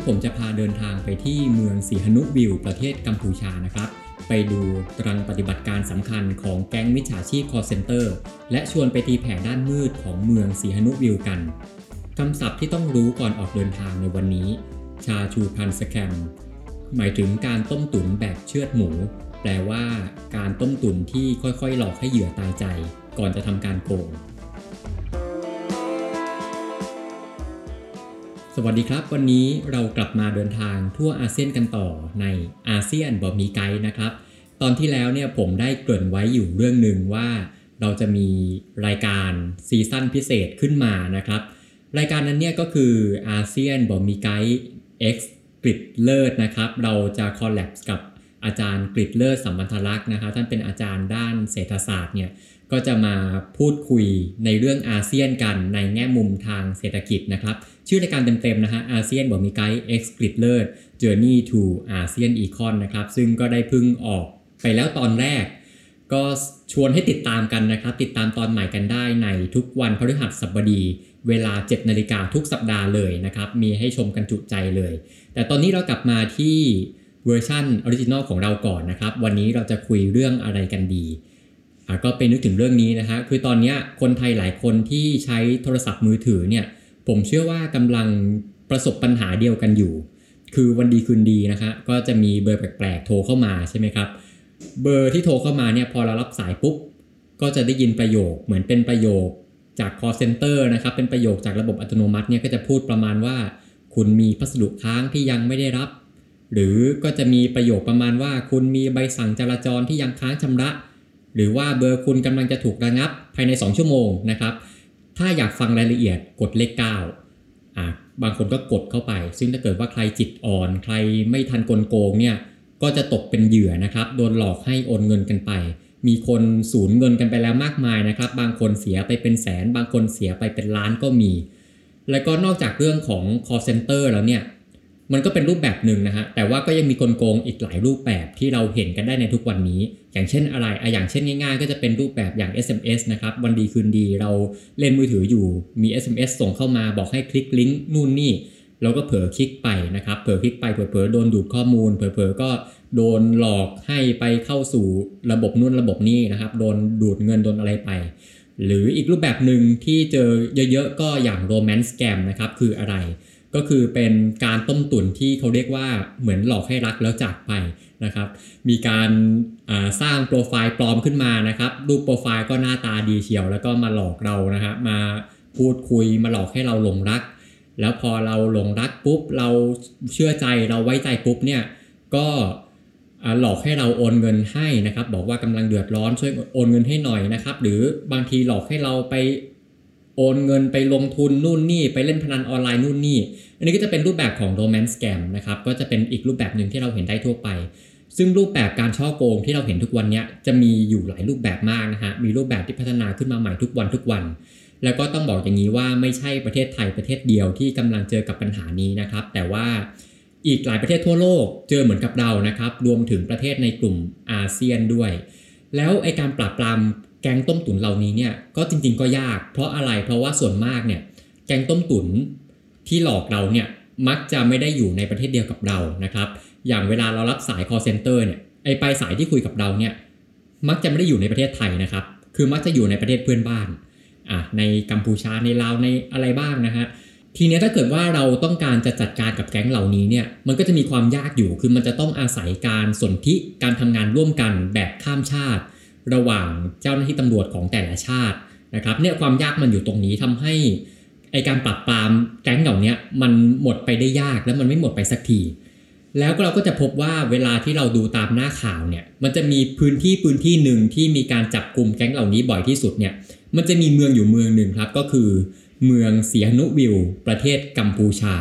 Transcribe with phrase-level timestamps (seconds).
[0.00, 3.88] นี้ผมจะพาเดินทางไปที่เมืองสีหนุวิวประเทศกัมพูชานะครับ
[4.28, 4.60] ไปดู
[4.98, 8.04] ตรังปฏิบัติการสำคัญของแก๊งมิจฉาชีพ call center
[8.50, 11.40] และชวนไปตีแผ่ด้านมืดของเมืองสีหนุวิวกัน
[12.18, 14.48] คำศัพท์ที่ต้องรู้ก่อนออกเดินทางในวันนี้
[15.04, 16.12] ชาชูพันสแคม
[16.96, 18.90] หมายถึงการต้มตุ๋นแบบเชือดหมู
[19.42, 19.84] แปลว่า
[20.36, 22.64] การต้มตุ๋นที่ค่อยๆ หลอกให้เหยื่อตายใจ
[23.18, 24.08] ก่อนจะทำการโกง
[28.64, 31.88] วัสดีครับ วันนี้เรากลับมาเดินทางทั่วอาเซียนกันต่อ
[32.20, 32.26] ใน
[32.70, 34.12] อาเซียนบ่มีไกด์นะครับ
[34.60, 37.28] ตอนที่แล้วเนี่ยผมได้เกริ่นไว้อยู่เรื่องหนึ่งว่า
[37.80, 38.28] เราจะมี
[38.86, 39.30] รายการ
[39.68, 41.42] ซีซั่นพิเศษขึ้นมานะครับ
[41.98, 42.92] รายการนั้นเนี่ยก็คือ
[43.30, 44.60] อาเซียนบอมีไกด์
[45.14, 45.16] X
[45.62, 48.00] กริดเลิศนะครับ เราจะ collab กับ
[48.44, 52.30] อาจารย์กฤษฎ์เลิศสัมพันธารักษ์นะครับท่านเป็นอาจารย์ด้านเศรษฐศาสตร์เนี่ย
[52.72, 53.16] ก็จะมา
[53.58, 54.06] พูดคุย
[54.44, 57.56] ในเรื่องอาเซียนกันในแง่มุมทางเศรษฐกิจนะครับ
[57.88, 60.66] ชื่อรายการเต็มๆนะฮะอาเซียนบอกมีไกด์ X กริดเลิศ
[61.02, 61.62] Journey to
[61.98, 64.24] ASEAN Econ นะครับ ซึ่งก็ได้พึ่งออก
[64.62, 65.44] ไปแล้วตอนแรก
[66.12, 66.22] ก็
[66.72, 70.82] ชวนให้ติดตามกันนะครับ ติดตามตอนใหม่กันได้ในทุกวันพฤหัสบดี
[71.28, 74.94] เวลา 7 นาฬิกาทุกสัปดาห์เลยนะครับ มีให้ชมกันจุใจเลย
[75.34, 76.58] แต่ตอนนี้เรากลับมาที่
[77.26, 81.06] เวอร์ชัน original ของเราก่อนนะครับ วันนี้เราจะคุยเรื่องอะไรกันดี
[82.04, 86.64] ก็เป็นนึกถึงเรื่องนี้นะฮะคือตอนนี้คนไทยหลายคนที่ใช้โทรศัพท์มือถือเนี่ย
[87.08, 88.08] ผมเชื่อว่ากำลัง
[88.70, 89.92] ประสบปัญหาเดียวกันอยู่
[90.54, 94.08] คือวันดีคืนดีนะคะ ก็จะมีเบอร์แปลกๆ โทรเข้ามาใช่ไหมครับ
[94.82, 96.74] เบอร์ที่โทรเข้ามาเนี่ยพอเรารับสายปุ๊บ
[97.40, 99.28] ก็จะได้ยินประโยคเหมือนเป็นประโยค
[99.80, 103.36] จาก call center นะครับ เป็นประโยคจากระบบอัตโนมัติเนี่ยก็จะพูดประมาณว่า
[103.94, 105.88] คุณมีพัสดุค้างที่ยังไม่ได้รับ
[106.52, 110.68] หรือก็จะมีประโยคประมาณว่า คุณมีใบสั่งจราจรที่ยังค้างชำระ
[111.34, 114.54] หรือว่าเบอร์คุณกำลังจะถูกระงับภายใน 2 ชั่วโมงนะครับ
[115.18, 116.82] ถ้าอยากฟังรายละเอียดกดเลข9
[117.78, 117.86] อะ
[118.22, 120.94] บางคนก็กดเข้าไป ซึ่งถ้าเกิดว่าใครจิตอ่อน ใคร
[121.30, 122.36] ไม่ทันกลโกงเนี่ย
[122.82, 125.52] ก็จะตกเป็นเหยื่อนะครับ โดนหลอกให้โอนเงินกันไป
[126.06, 126.42] มีคน
[126.72, 131.32] สูญเงินกันไปแล้วมากมายนะครับ บางคนเสียไปเป็นแสน บางคนเสียไปเป็นล้านก็มี
[132.10, 134.42] แล้วก็นอกจากเรื่องของ call center แล้วเนี่ย
[135.12, 139.82] มันก็เป็นรูปแบบหนึ่งนะฮะ แต่ว่าก็ยังมีกลโกงอีกหลายรูปแบบที่เราเห็นกันได้ในทุกวันนี้
[140.12, 144.30] อย่างเช่นอะไรอะอย่างเช่นง่ายๆ ก็จะเป็นรูปแบบอย่าง SMS นะครับ วันดีคืนดีเรา
[144.78, 145.46] เล่นมือถืออยู่
[145.82, 148.32] มี SMS ส่งเข้ามาบอกให้คลิกลิงก์นู่นนี่
[148.82, 152.50] เราก็เผลอคลิกไปนะครับ เผลอคลิกไป เผลอๆโดนดูดข้อมูล เผลอๆก็
[152.96, 154.86] โดนหลอกให้ไปเข้าสู่
[155.32, 157.90] ระบบนู่นระบบนี่นะครับ โดนดูดเงินโดนอะไรไป
[158.64, 160.28] หรืออีกรูปแบบหนึ่งที่เจอ
[160.70, 162.94] เยอะๆ ก็อย่างโรแมนต์แกมนะครับ คืออะไร
[163.54, 164.12] ก็คือเป็น
[164.44, 165.86] การต้มตุ๋นที่เขาเรียกว่า
[166.20, 167.52] เหมือนหลอกให้รักแล้วจากไป
[168.04, 168.28] นะครับ
[168.68, 169.10] มีการ
[170.00, 174.98] สร้างโปรไฟล์ปลอมขึ้นมานะครับ รูปโปรไฟล์ก็หน้าตาดีเชียว แล้วก็มาหลอกเรานะครับมา
[175.56, 177.22] พูดคุยมาหลอกให้เราหลงรัก
[177.80, 179.48] แล้วพอเราหลงรักปุ๊บ เรา
[180.14, 181.62] เชื่อใจเราไว้ใจปุ๊บเนี่ย
[182.14, 182.26] ก็
[183.40, 187.80] หลอกให้เราโอนเงินให้นะครับ บอกว่ากำลังเดือดร้อนช่วยโอนเงินให้หน่อยนะครับ หรือ
[188.12, 189.14] บางทีหลอกให้เราไป
[190.22, 193.18] โอนเงินไปลงทุนนู่นนี่ไปเล่นพนันออนไลน์นู่นนี่
[193.58, 197.48] อันนี้ก็จะเป็นรูปแบบของโรแมนต์แกมนะครับก็จะเป็นอีกรูปแบบหนึ่งที่เราเห็นได้ทั่วไป
[198.16, 204.24] ซึ่งรูปแบบการช่อโกงที่เราเห็นทุกวันนี้จะมีอยู่หลายรูปแบบมากนะฮะมีรูปแบบที่พัฒนาขึ้นมาใหม่ทุกวันทุกวัน
[204.84, 209.66] แล้วก็ต้องบอกอย่างนี้ว่าไม่ใช่ประเทศไทยประเทศเดียวที่กำลังเจอกับปัญหานี้นะครับ แต่ว่า
[210.46, 213.96] อีกหลายประเทศทั่วโลกเจอเหมือนกับเรานะครับรวมถึงประเทศในกลุ่ม
[214.32, 215.10] อาเซียนด้วย
[215.76, 216.80] แล้วไอการปราบปราม
[217.22, 221.00] แกงต้มตุ๋นเหล่านี้เนี่ยก็จริง ๆ ก็ยาก เพราะอะไรเพราะว่าส่วนมากเนี่ย
[221.46, 222.06] แกงต้มตุ๋น
[222.88, 223.66] ที่หลอกเราเนี่ย
[224.08, 226.28] มักจะไม่ได้อยู่ในประเทศเดียวกับเรานะครับ
[226.68, 229.92] อย่างเวลาเรารับสาย call center เนี่ยไอปลายสายที่คุยกับเราเนี่ย
[230.68, 232.04] มักจะไม่ได้อยู่ในประเทศไทยนะครับ
[232.36, 233.68] คือมักจะอยู่ในประเทศเพื่อนบ้าน
[234.30, 236.86] อะในกัมพูชาในลาวในอะไรบ้างนะฮะ
[237.36, 245.62] ทีนี้ถ้าเกิดว่าเราต้องการจะจัดการกับแก๊งเหล่านี้เนี่ยมันก็จะมีความยากอยู่คือมันจะต้องอาศัยการสนธิการทำงานร่วมกันแบบข้ามชาติ
[246.14, 246.48] ระหว่าง
[246.82, 248.38] เจ้าหน้าที่ตำรวจของแต่ละชาติ
[248.74, 250.54] นะครับเนี่ยความยากมันอยู่ตรงนี้ทำให้
[251.32, 252.10] ไอการปราบปราม
[252.44, 252.92] แก๊งเหล่านี้
[253.22, 253.32] มัน
[253.62, 255.40] หมดไปได้ยากแล้วมันไม่หมดไปสักที
[256.18, 263.12] แล้วเราก็จะพบว่าเวลาที่เราดูตามหน้าข่าวเนี่ยมันจะมีพื้นที่พื้นที่หนึ่งที่มีการจับกลุ่มแก๊งเหล่านี้บ่อยที่สุดเนี่ย
[263.56, 265.30] มันจะมีเมืองอยู่เมืองหนึ่งครับก็คือ
[265.86, 266.94] เมืองสีหนุวิลล์
[267.26, 268.36] ประเทศกัมพูชา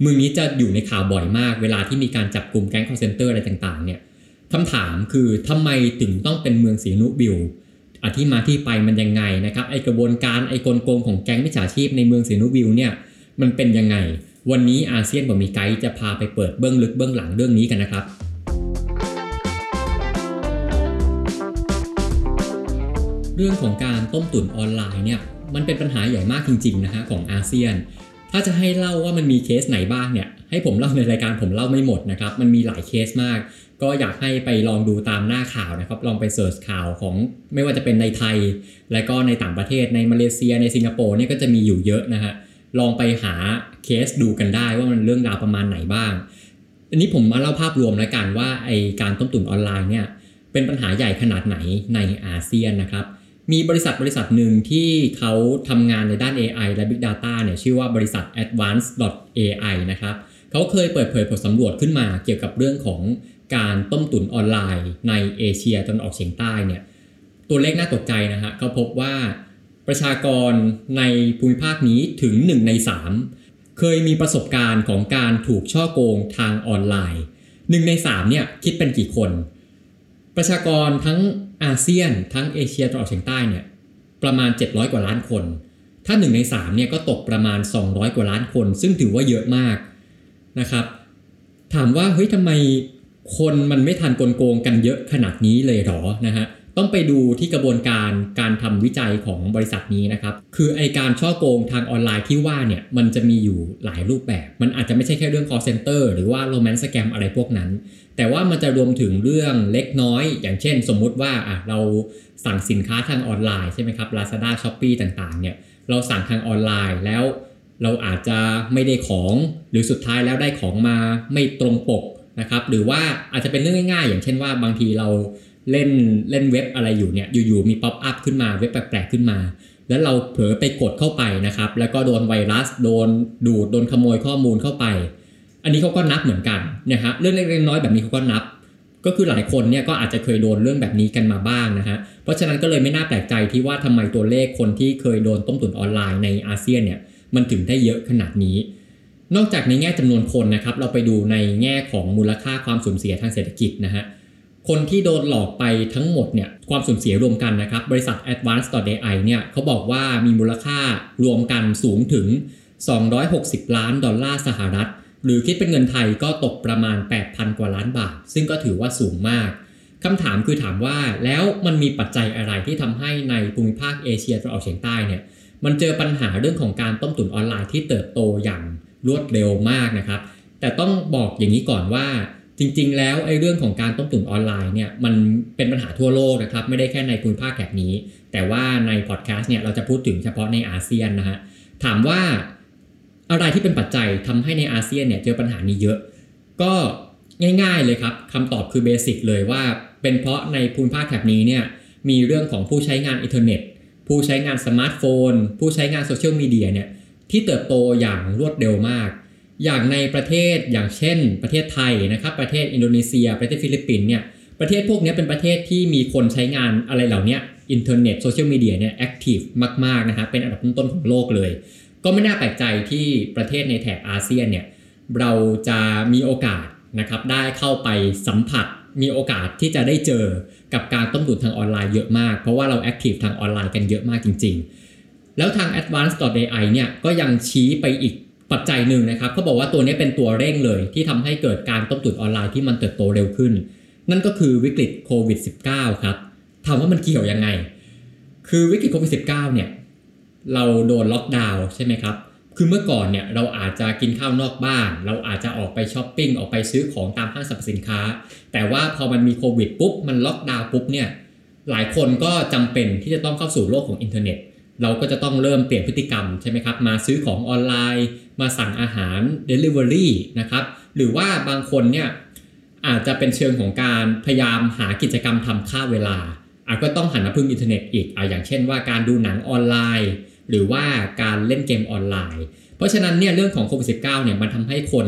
[0.00, 4.00] เมืองนี้จะอยู่ในข่าวบ่อยมาก เวลาที่มีการจับกลุ่มแก๊งคอร์เซนเตอร์อะไรต่างๆเนี่ย
[4.54, 5.70] คำถามคือทำไม
[6.00, 7.36] ถึงต้องเป็นเมืองสีนุวิว
[8.04, 12.92] อธิมาที่ไปมันยังไงนะครับไอกระบวนการไอกลโกงของแก๊งมิจฉาชีพในเมืองสีนุวิวเนี่ย
[13.40, 13.96] มันเป็นยังไง
[14.50, 18.04] วันนี้อาเซียนบอมีไกด์จะพาไปเปิดเบื้องลึกเบื้องหลังเรื่องนี้กันนะครับ
[23.36, 25.20] เรื่องของการต้มตุ๋นออนไลน์เนี่ย
[25.54, 27.74] มันเป็นปัญหาใหญ่มากจริงๆนะฮะของอาเซียน
[28.30, 33.38] ถ้าจะให้เล่าว่ามันมีเคสไหนบ้างเนี่ยให้ผมเล่าในรายการผมเล่าไม่หมดนะครับมันมีหลายเคสมาก
[33.82, 37.14] ก็อยากให้ไปลองดูตามหน้าข่าวนะครับ ลองไปเสิร์ชข่าวของ
[37.54, 38.36] ไม่ว่าจะเป็นในไทย
[38.92, 42.32] และก็ในต่างประเทศในมาเลเซียในสิงคโปร์เนี่ยก็จะมีอยู่เยอะนะฮะ
[42.78, 43.34] ลองไปหา
[43.84, 46.12] เคสดูกันได้ว่ามันเรื่องราวประมาณไหนบ้าง
[46.90, 50.06] อันนี้ผมมาเล่าภาพรวมแล้วกันว่าไอการต้มตุ๋นออนไลน์เนี่ย
[50.52, 51.56] เป็นปัญหาใหญ่ขนาดไหน
[51.94, 53.04] ในอาเซียนนะครับ
[53.52, 54.88] มีบริษัทบริษัทหนึ่งที่
[55.18, 55.32] เขา
[55.68, 60.14] ทำงานในด้าน AI และ Big Data เนี่ยชื่อว่าบริษัท Advanced.ai นะครับ
[60.50, 63.00] เขาเคยเปิดเผยผลสำรวจขึ้นมาเกี่ยวกับเรื่องของ
[63.56, 66.82] การต้มตุ๋นออนไลน์ในเอเชียตะวันออกเฉียงใต้เนี่ย
[67.50, 69.14] ตัวเลขน่าตกใจนะฮะเขาพบว่า
[69.88, 70.52] ประชากร
[70.98, 71.02] ใน
[71.38, 72.72] ภูมิภาคนี้ถึง 1 ใน
[73.26, 77.24] 3 เคยมีประสบการณ์ของการถูกช่อโกงทางออนไลน์
[77.54, 79.30] 1 ใน 3 เนี่ยคิดเป็นกี่คน
[80.36, 81.20] ประชากรทั้ง
[81.64, 83.64] อาเซียนทั้งเอเชียตะวันออกเฉียงใต้เนี่ย
[84.22, 85.44] ประมาณ 700 กว่าล้านคน
[86.06, 89.76] ถ้า 1 ใน 3เนี่ยก็ตกประมาณ 200 กว่าล้านคน ซึ่งถือว่าเยอะมาก
[90.60, 90.84] นะครับ
[91.74, 92.50] ถามว่าเฮ้ยทำไม
[93.38, 96.46] คนมันไม่ทันกลโกงกันเยอะขนาดนี้เลยหรอนะฮะ
[96.76, 107.70] ต้องไปดูที่กระบวนการการทำวิจัยของบริษัทนี้นะครับ คือไอการช่อโกงทางออนไลน์ที่ว่าเนี่ยมันจะมีอยู่หลายรูปแบบ มันอาจจะไม่ใช่แค่เรื่อง call center หรือว่า romance scam อะไรพวกนั้น
[108.16, 111.78] แต่ว่ามันจะรวมถึงเรื่องเล็กน้อย อย่างเช่น สมมุติว่าอะเรา
[112.44, 115.56] สั่งสินค้าทางออนไลน์ใช่ไหมครับ Lazada Shopee ต่างๆเนี่ย
[115.88, 117.24] เราสั่งทางออนไลน์แล้ว
[117.82, 118.38] เราอาจจะ
[118.72, 119.34] ไม่ได้ของ
[119.70, 120.96] หรือสุดท้ายแล้วได้ของมา
[121.32, 122.04] ไม่ตรงปก
[122.40, 123.00] นะครับหรือว่า
[123.32, 125.08] อาจจะเป็นเรื่องง่ายๆ อย่างเช่นว่าบางทีเรา
[125.70, 125.90] เล่น
[126.30, 129.38] เล่นเว็บอะไรอยู่เนี่ยอยู่ๆมี pop-up ขึ้นมาเว็บแปลกๆขึ้นมา
[129.88, 133.08] แล้วเราเผลอไปกดเข้าไปนะครับ แล้วก็โดนไวรัสโดน
[133.46, 134.86] ดูดโดนขโมยข้อมูลเข้าไป
[135.64, 136.60] อันนี้เขาก็นับเหมือนกัน
[136.92, 138.42] นะฮะเรื่องเล็กๆน้อยๆแบบนี้เขาก็นับ
[139.06, 146.98] ก็คือหลายคนเนี่ยก็อาจจะเคยโดนเรื่องแบบนี้กันมาบ้างนะฮะเพราะฉะนั้นก็เลยไม่น่าแปลกใจที่ว่าทำไมตัวเลขคนที่เคยโดนต้มตุ๋นออนไลน์ในอาเซียนเนี่ย
[147.34, 148.56] มันถึงได้เยอะขนาดนี้
[149.36, 154.04] นอกจากในแง่จำนวนคนนะครับเราไปดูในแง่ของมูลค่าความสูญเสียทางเศรษฐกิจนะฮะ
[154.68, 155.64] คนที่โดนหลอกไป
[155.94, 160.78] ทั้งหมดเนี่ยความสูญเสียรวมกันนะครับ บริษัท Advanced.ai เนี่ยเขาบอกว่ามีมูลค่า
[161.24, 162.26] รวมกันสูงถึง
[163.00, 164.88] 260 ล้านดอลลาร์สหรัฐ
[165.24, 166.96] หรือคิดเป็นเงินไทยก็ตกประมาณ
[167.26, 169.50] 8,000 กว่าล้านบาท ซึ่งก็ถือว่าสูงมาก
[170.04, 175.20] คำถามคือถามว่าแล้วมันมีปัจจัยอะไรที่ทำให้ในภูมิภาคเอเชียตะวันออกเฉียงใต้เนี่ย
[175.64, 178.62] มันเจอปัญหาเรื่องของการต้มตุ๋นออนไลน์ที่เติบโตอย่าง
[179.06, 180.20] รวดเร็วมากนะครับ
[180.60, 182.06] แต่ต้องบอกอย่างนี้ก่อนว่า
[182.60, 185.14] จริงๆ แล้วไอ้เรื่องของการต้มตุ๋นออนไลน์เนี่ยมัน
[185.56, 187.92] เป็นปัญหาทั่วโลกนะครับไม่ได้แค่ในภูมิภาคแถบนี้
[188.32, 191.38] แต่ว่าในพอดแคสต์เนี่ยเราจะพูดถึงเฉพาะในอาเซียนนะฮะ
[191.84, 192.20] ถามว่า
[193.30, 195.98] อะไรที่เป็นปัจจัยทำให้ในอาเซียนเนี่ยเจอปัญหานี้เยอะ
[196.62, 196.72] ก็
[197.62, 199.62] ง่ายๆเลยครับคำตอบคือ basic เลยว่า
[200.02, 201.62] เป็นเพราะในภูมิภาคแถบนี้เนี่ย
[202.08, 203.60] มีเรื่องของผู้ใช้งานอินเทอร์เน็ต
[204.08, 206.88] ผู้ใช้งานสมาร์ทโฟน ผู้ใช้งานโซเชียลมีเดียเนี่ย
[207.30, 209.08] ที่เติบโตอย่างรวดเร็วมาก
[209.64, 214.22] อย่างในประเทศอย่างเช่น ประเทศไทยนะครับ ประเทศอินโดนีเซีย ประเทศฟิลิปปินส์เนี่ย
[214.60, 217.38] ประเทศพวกนี้เป็นประเทศที่มีคนใช้งานอะไรเหล่านี้
[217.72, 219.38] อินเทอร์เน็ตโซเชียลมีเดียเนี่ย active
[219.84, 221.50] มากๆนะฮะเป็นอันดับต้นๆของโลกเลย
[222.04, 224.64] ก็ไม่น่าแปลกใจที่ประเทศในแถบอาเซียนเนี่ย
[225.18, 225.32] เรา
[225.68, 225.78] จะ
[226.12, 226.66] มีโอกาส
[227.00, 227.88] นะครับได้เข้าไป
[228.26, 228.66] สัมผัส
[229.02, 230.24] มีโอกาสที่จะได้เจอ
[230.74, 234.56] กับการต้มตุ๋นทางออนไลน์เยอะมาก เพราะว่าเรา active ทางออนไลน์กันเยอะมากจริง
[234.96, 238.14] ๆ แล้วทาง Advanced.ai เนี่ยก็ยังชี้ไปอีก
[238.52, 243.52] ปัจจัยหนึ่งนะครับเขาบอกว่าตัวนี้เป็นตัวเร่งเลยที่ทำให้เกิดการต้มตุ๋นออนไลน์ที่มันเติบโตเร็วขึ้น
[244.10, 245.38] นั่นก็คือวิกฤตโควิด
[245.70, 246.16] -19 ครับ
[246.66, 247.48] ถามว่ามันเกี่ยวยังไง
[248.48, 249.68] คือวิกฤตโควิด -19 เนี่ย
[250.54, 252.16] เราโดนล็อกดาวน์ใช่ไหมครับ
[252.56, 258.00] คือเมื่อก่อนเนี่ยเราอาจจะกินข้าวนอกบ้าน เราอาจจะออกไปช้อปปิ้งออกไปซื้อของตามห้างสรรพสินค้า
[258.52, 261.08] แต่ว่าพอมันมีโควิดปุ๊บมันล็อกดาวน์ปุ๊บเนี่ย
[261.70, 264.38] หลายคนก็จำเป็นที่จะต้องเข้าสู่โลกของอินเทอร์เน็ต
[264.82, 268.06] เราก็จะต้องเริ่มเปลี่ยนพฤติกรรมใช่ไหมครับ มาซื้อของออนไลน์
[268.40, 269.20] มาสั่งอาหาร
[269.50, 270.06] Delivery
[270.40, 270.64] นะครับ
[270.96, 272.08] หรือว่าบางคนเนี่ย
[272.86, 276.18] อาจจะเป็นเชิงของการพยายามหากิจกรรมทำฆ่าเวลา
[276.68, 280.12] อาจก็ต้องหันมาพึ่งอินเทอร์เน็ตอีกอะอย่างเช่นว่าการดูหนังออนไลน์
[280.48, 280.84] หรือว่า
[281.22, 282.44] การเล่นเกมออนไลน์
[282.76, 285.06] เพราะฉะนั้นเนี่ยเรื่องของโควิด -19 เนี่ยมันทำให้คน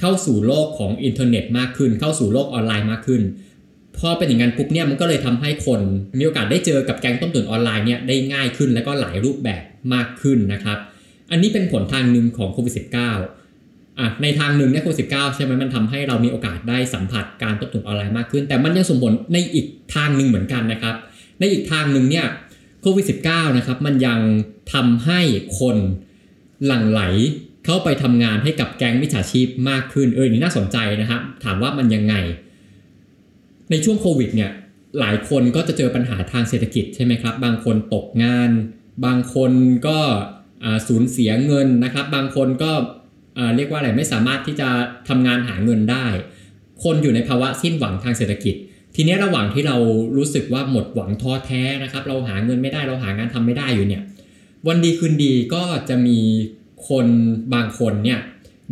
[0.00, 3.22] เข้าสู่โลกของอินเทอร์เน็ตมากขึ้น เข้าสู่โลกออนไลน์มากขึ้น
[3.98, 5.80] พอเป็นอย่างนั้นปุ๊บเนี่ยมันก็เลยทำให้คน
[6.18, 9.62] มีโอกาสได้เจอกับแก๊งต้มตุ๋นออนไลน์เนี่ยได้ง่ายขึ้น แล้วก็หลายรูปแบบ
[9.94, 10.78] มากขึ้นนะครับ
[11.32, 20.94] อันนี้เป็นผลทางหนึ่งของโควิด -19 อะในทางหนึ่งเนี่ยโควิด -19 ใช่ไหมมันทำให้เรามีโอกาสได้สัมผัสการตบถุนออนไลน์มากขึ้น แต่มันยังส่งผลในอีกทางหนึ่งเหมือนกันนะครับ
[21.40, 22.26] ในอีกทางหนึ่งเนี่ย
[22.82, 24.20] โควิด -19 นะครับมันยัง
[24.72, 25.20] ทำให้
[25.60, 25.76] คน
[26.66, 27.02] หลั่งไหล
[27.64, 32.14] เข้าไปทำงานให้กับแก๊งมิจฉาชีพมากขึ้นเออนี่น่าสนใจนะครับถามว่ามันยังไง
[33.70, 34.50] ในช่วงโควิดเนี่ย
[34.98, 38.50] หลายคนก็จะเจอปัญหาทางเศรษฐกิจใช่ไหมครับ บางคนตกงาน
[39.04, 39.52] บางคน
[39.86, 39.98] ก็
[40.88, 42.72] สูญเสียเงินนะครับ บางคนก็
[43.56, 44.68] เรียกว่าอะไรไม่สามารถที่จะ
[45.08, 46.06] ทำงานหาเงินได้
[46.84, 48.54] คนอยู่ในภาวะสิ้นหวังทางเศรษฐกิจ
[48.96, 49.76] ทีนี้ระหว่างที่เรา
[50.16, 54.02] รู้สึกว่าหมดหวังท้อแท้นะครับ เราหาเงินไม่ได้เราหางานทำไม่ได้อยู่เนี่ย
[54.68, 56.18] วันดีคืนดีก็จะมี
[56.88, 57.06] คน
[57.54, 58.20] บางคนเนี่ย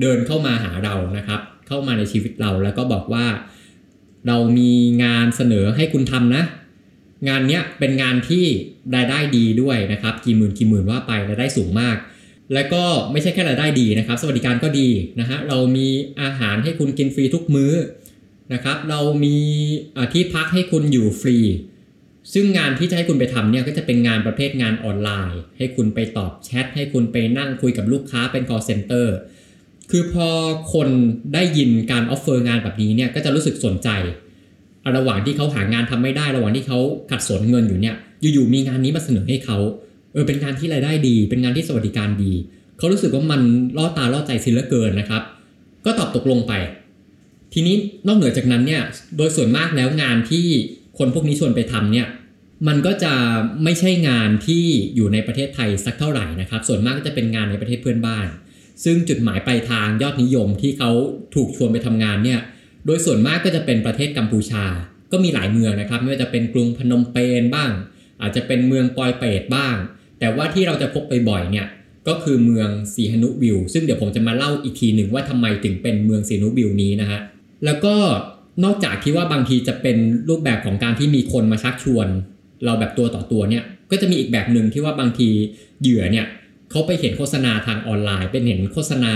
[0.00, 3.26] เดินเข้ามาหาเรานะครับ เข้ามาในชีวิตเราแล้วก็บอกว่า
[4.26, 4.72] เรามี
[5.04, 6.42] งานเสนอให้คุณทำนะ
[7.28, 8.44] งานเนี้ยเป็นงานที่
[8.96, 11.96] รายได้ดีด้วยนะครับกี่หมื่นกี่หมื่นว่าไปรายได้สูงมาก
[12.54, 14.88] แล้วก็ไม่ใช่แค่รายได้ดีนะครับ สวัสดิการก็ดี
[15.20, 15.88] นะฮะเรามี
[16.22, 17.72] อาหารให้คุณกินฟรีทุกมื้อ
[18.52, 19.36] นะครับ เรามี
[20.12, 21.38] ที่พักให้คุณอยู่ฟรี
[22.32, 29.06] ซึ่งงานที่จะให้คุณไปทำเนี่ยก็จะเป็นงานประเภทงานออนไลน์ ให้คุณไปตอบแชทให้คุณไปนั่งคุยกับลูกค้าเป็น call center
[29.90, 30.28] คือพอ
[30.74, 30.88] คน
[31.34, 33.88] ได้ยินการออฟเฟอร์งานแบบนี้เนี่ยก็จะรู้สึกสนใจ
[34.96, 36.78] ระหว่างที่เขาหางานทำไม่ได้ ระหว่างที่เขา
[37.10, 39.58] ขัดสนเงินอยู่เนี่ย อยู่ๆมีงานนี้มาเสนอให้เขา
[40.12, 42.32] เออเป็นงานที่รายได้ดี เป็นงานที่สวัสดิการดี
[42.78, 43.40] เขารู้สึกว่ามัน
[43.78, 45.22] ล่อตาล่อใจสิเหลือเกินนะครับ
[45.84, 46.52] ก็ตอบตกลงไป
[47.52, 48.82] ทีนี้นอกเหนือจากนั้นเนี่ย
[49.16, 50.46] โดยส่วนมากแล้วงานที่
[50.98, 52.08] คนพวกนี้ชวนไปทำเนี่ย
[52.68, 53.12] มันก็จะ
[53.64, 58.26] ไม่ใช่งานที่อยู่ในประเทศไทยสักเท่าไหร่นะครับ ส่วนมากก็จะเป็นงานในประเทศเพื่อนบ้าน
[58.84, 60.90] ซึ่งจุดหมายปลายทางยอดนิยมที่เขา
[61.34, 62.40] ถูกชวนไปทำงานเนี่ย
[62.86, 64.64] โดยส่วนมากก็จะเป็นประเทศกัมพูชา
[65.12, 67.70] ก็มีหลายเมืองนะครับ ไม่ว่าจะเป็นกรุงพนมเปญบ้าง
[68.22, 69.76] อาจจะเป็นเมืองปอยเปตบ้าง
[70.18, 71.66] แต่ว่าที่เราจะพบไปบ่อยเนี่ย
[72.08, 77.20] ก็คือเมืองสีหนุบิลซึ่งเดี๋ยวผมจะมาเล่าอีกทีหนึ่งว่าทำไมถึงเป็นเมืองสีหนุบิลนี้นะฮะ
[77.64, 77.94] แล้วก็
[78.64, 79.96] นอกจากที่ว่าบางทีจะเป็น
[80.28, 82.08] รูปแบบของการที่มีคนมาชักชวน
[82.64, 85.28] เราแบบตัวต่อตัวเนี่ยก็จะมีอีกแบบหนึ่งที่ว่าบางที
[85.80, 86.26] เหยื่อเนี่ย
[86.70, 89.14] เขาไปเห็นโฆษณาทางออนไลน์ เป็นเห็นโฆษณา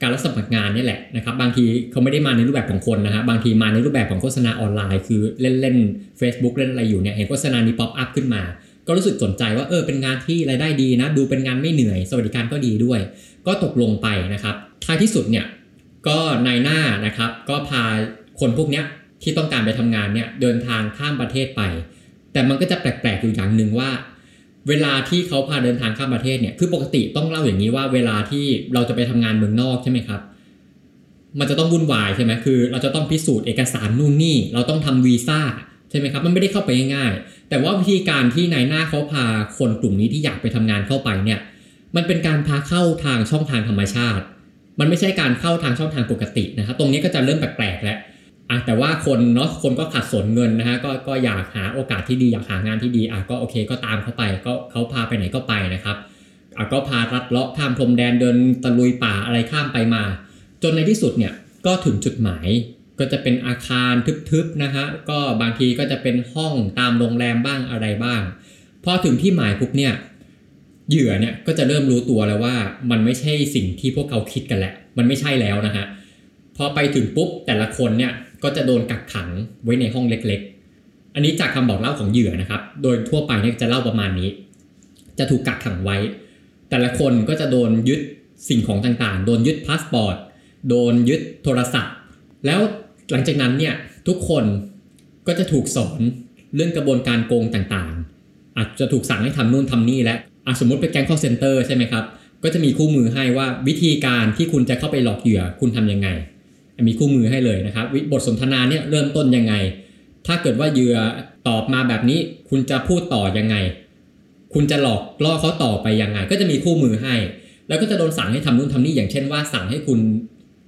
[0.00, 5.76] การรับสมัครงานนี่แหละนะครับบางทีเขาไม่ได้มาในรูปแบบของคนนะฮะบางทีมาในรูปแบบของโฆษณาออนไลน์ คือเล่นเล่น
[6.20, 8.42] Facebook เล่นอะไรอยู่เนี่ยเห็นโฆษณานี้ pop-up ขึ้นมา
[8.86, 13.00] ก็รู้สึกสนใจว่าเออเป็นงานที่รายได้ดีนะ ดูเป็นงานไม่เหนื่อย สวัสดิการก็ดีด้วย
[13.46, 15.46] ก็ตกลงไปนะครับท้ายที่สุดเนี่ย
[16.08, 17.82] ก็นายหน้านะครับก็พา
[18.40, 18.84] คนพวกเนี้ย
[19.22, 21.62] ที่ต้องการไปทำงานเนี่ยเดินทางข้ามประเทศไป
[22.32, 23.90] แต่มันก็จะแปลกๆอยู่อย่างหนึ่งว่า
[24.68, 28.44] เวลาที่เขาพาเดินทางข้ามประเทศเนี่ยคือปกติต้องเล่าอย่างนี้ว่าเวลาที่
[28.74, 30.20] เราจะไปทำงานเมืองนอกใช่ไหมครับ
[31.38, 35.40] มันจะต้องวุ่นวายใช่ไหมคือ เราจะต้องพิสูจน์เอกสารนู่นนี่ เราต้องทำวีซ่า
[35.90, 39.24] ใช่ไหมครับมันไม่ได้เข้าไปง่ายๆแต่ว่าวิธีการที่นายหน้าเขาพา
[39.58, 41.40] คนกลุ่มนี้ที่อยากไปทำงานเข้าไปเนี่ย
[41.96, 44.24] มันเป็นการพาเข้าทางช่องทางธรรมชาติ
[44.80, 47.98] มันไม่ใช่การเข้าทางช่องทางปกตินะครับตรงนี้ก็จะเริ่มแปลกๆแล้ว
[48.50, 55.96] อะแต่ว่าคนเนาะคนก็ขัดสนเงินนะฮะก็ก็อยากหาโอกาสที่ดีอยากหางานที่ดีอะก็โอเคก็ตามเขาไปก็เขาพาไปไหนก็ไปนะครับ
[56.58, 60.02] อะก็พารัดเลาะข้ามพรมแดนเดินตะลุยป่าอะไรข้ามไปมา
[60.62, 61.32] จนในที่สุดเนี่ย
[61.66, 62.48] ก็ถึงจุดหมาย
[62.98, 63.92] ก็จะเป็นอาคาร
[64.30, 68.22] ทึบๆนะฮะก็บางทีก็จะเป็นห้องตามโรงแรมบ้างอะไรบ้าง
[68.84, 69.92] พอถึงที่หมายปุ๊บเนี่ย
[70.88, 72.54] เหยื่อเนี่ยก็จะเริ่มรู้ตัวแล้วว่า
[72.90, 75.86] มันไม่ใช่สิ่งที่พวกเขาคิดกันแหละ มันไม่ใช่แล้วนะฮะ
[76.56, 78.12] พอไปถึงปุ๊บแต่ละคนเนี่ย
[78.42, 79.28] ก็จะโดนกักขัง
[79.64, 84.28] ไว้ในห้องเล็กๆ อันนี้จากคำบอกเล่าของเหยื่อนะครับ โดยทั่วไปเนี่ยจะเล่าประมาณนี้
[85.18, 85.96] จะถูกกักขังไว้
[86.70, 88.00] แต่ละคนก็จะโดนยึด
[88.48, 90.16] สิ่งของต่างๆ โดนยึดพาสปอร์ต
[90.68, 91.94] โดนยึดโทรศัพท์
[92.46, 92.60] แล้ว
[93.10, 93.74] หลังจากนั้นเนี่ย
[94.08, 94.44] ทุกคน
[95.26, 96.00] ก็จะถูกสอน
[96.54, 100.16] เรื่องกระบวนการโกงต่างๆ อาจจะถูกสั่งให้ทำนู่นทำนี่และ
[100.60, 102.04] สมมติเป็นแก๊ง call center ใช่ไหมครับ
[102.42, 106.08] ก็จะมีคู่มือให้ว่าวิธีการที่คุณจะเข้าไปหลอกเหยื่อคุณทำยังไง
[106.86, 109.54] มีคู่มือให้เลยนะครับบทสนทนาเนี่ยเริ่มต้นยังไง
[110.26, 110.96] ถ้าเกิดว่าเหยื่อ
[111.48, 112.18] ตอบมาแบบนี้
[112.50, 113.56] คุณจะพูดต่อยังไง
[114.54, 117.14] คุณจะหลอกล่อเขาต่อไปยังไง ก็จะมีคู่มือให้
[117.68, 120.00] แล้วก็จะโดนสั่งให้ทำนู่นทำนี่อย่างเช่นว่าสั่งให้คุณ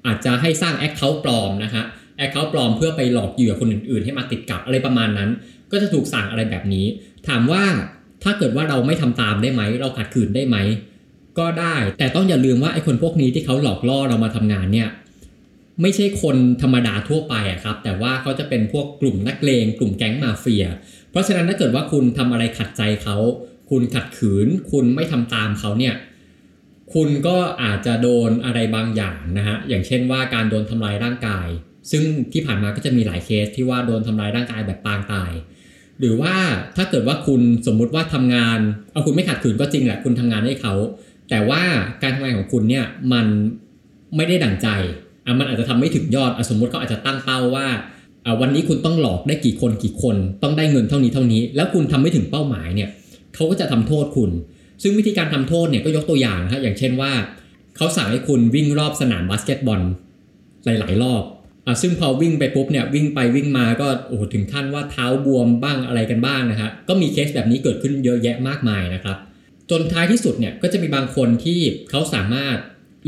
[0.07, 1.85] อาจจะให้สร้าง account ปลอมนะฮะ
[2.19, 5.31] account ปลอมเพื่อไปหลอกเหยื่อคนอื่นๆ ให้มาติดกับอะไรประมาณนั้น
[5.71, 6.87] ก็จะถูกสั่งอะไรแบบนี้
[7.29, 7.65] ถามว่า
[8.23, 10.57] ถ้าเกิดว่าเราไม่ทำตามได้ไหม เราขัดขืนได้ไหม
[11.39, 14.89] ก็ได้ แต่ต้องอย่าลืมว่าไอ้คนพวกนี้ที่เขาหลอกล่อเรามาทำงานเนี่ย
[15.83, 20.67] ไม่ใช่คนธรรมดาทั่วไปอะครับ แต่ว่าเขาจะเป็นพวกกลุ่มนักเลงกลุ่มแก๊งมาเฟีย
[21.11, 23.17] เพราะฉะนั้นถ้าเกิดว่าคุณทำอะไรขัดใจเขา
[23.71, 25.95] คุณขัดขืน คุณไม่ทำตามเขาเนี่ย
[26.95, 31.49] คุณก็อาจจะโดนอะไรบางอย่างนะฮะ อย่างเช่นว่าการโดนทำลายร่างกาย
[31.91, 35.33] ซึ่งที่ผ่านมาก็จะมีหลายเคสที่ว่าโดนทำลายร่างกายแบบปางตาย
[36.01, 36.35] หรือว่า
[36.77, 38.59] ถ้าเกิดว่าคุณสมมุติว่าทำงาน
[38.93, 40.75] เอาคุณไม่ขัดขืนก็จริงแหละ คุณทำงานให้เขา
[41.31, 41.63] แต่ว่า
[42.03, 43.27] การทำงานของคุณเนี่ยมัน
[44.17, 44.69] ไม่ได้ดั่งใจ
[45.29, 47.67] อะมันอาจจะทำไม่ถึงยอดอะสมมติเขาอาจจะตั้งเป้าว่า
[48.25, 52.89] อะวันนี้คุณต้องหลอกได้กี่คนกี่คน ต้องได้เงินเท่านี้เท่านี้ แล้วคุณทำไม่ถึงเป้าหมายเนี่ย
[53.35, 54.31] เขาก็จะทำโทษคุณ
[54.83, 57.13] ซึ่งวิธีการทำโทษเนี่ยก็ยกตัวอย่างนะฮะอย่างเช่นว่า
[57.77, 59.81] เขาสั่งให้คุณวิ่งรอบสนามบาสเกตบอล
[60.65, 61.23] หลาย ๆ รอบ
[61.67, 69.17] อะซึ่งพอวิ่งไปปุ๊บเนี่ยวิ่งไปวิ่งมาก็โอ้โหถึงขั้นว่าเท้าบวมบ้างอะไรกันบ้างนะฮะก็มีเคสแบบนี้เกิดขึ้นเยอะแยะมากมายนะครับ
[69.71, 72.57] จนท้ายที่สุดเนี่ยก็จะมีบางคนที่เขาสามารถ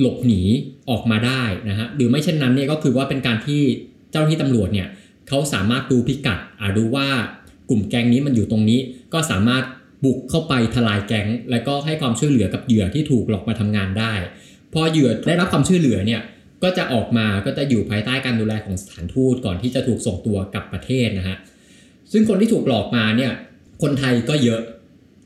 [0.00, 0.42] หลบหนี
[0.90, 3.62] ออกมาได้นะฮะหรือไม่เช่นนั้นเนี่ยก็คือว่าเป็นการที่
[4.10, 4.88] เจ้าหน้าที่ตำรวจเนี่ย
[5.28, 7.08] เขาสามารถดูพิกัดอ่าดูว่า
[7.70, 8.80] กลุ่มแก๊งนี้มันอยู่ตรงนี้
[9.12, 9.64] ก็สามารถ
[10.04, 14.14] บุกเข้าไปทลายแก๊ง แล้วก็ให้ความช่วยเหลือกับเหยื่อที่ถูกหลอกมาทำงานได้
[14.72, 16.20] พอเหยื่อได้รับความช่วยเหลือเนี่ย
[16.62, 21.36] ก็จะออกมาก็จะอยู่ภายใต้การดูแลของสถานทูตก่อนที่จะถูกส่งตัวกลับประเทศนะฮะ
[22.12, 23.32] ซึ่งคนที่ถูกหลอกมาเนี่ย
[23.82, 24.60] คนไทยก็เยอะ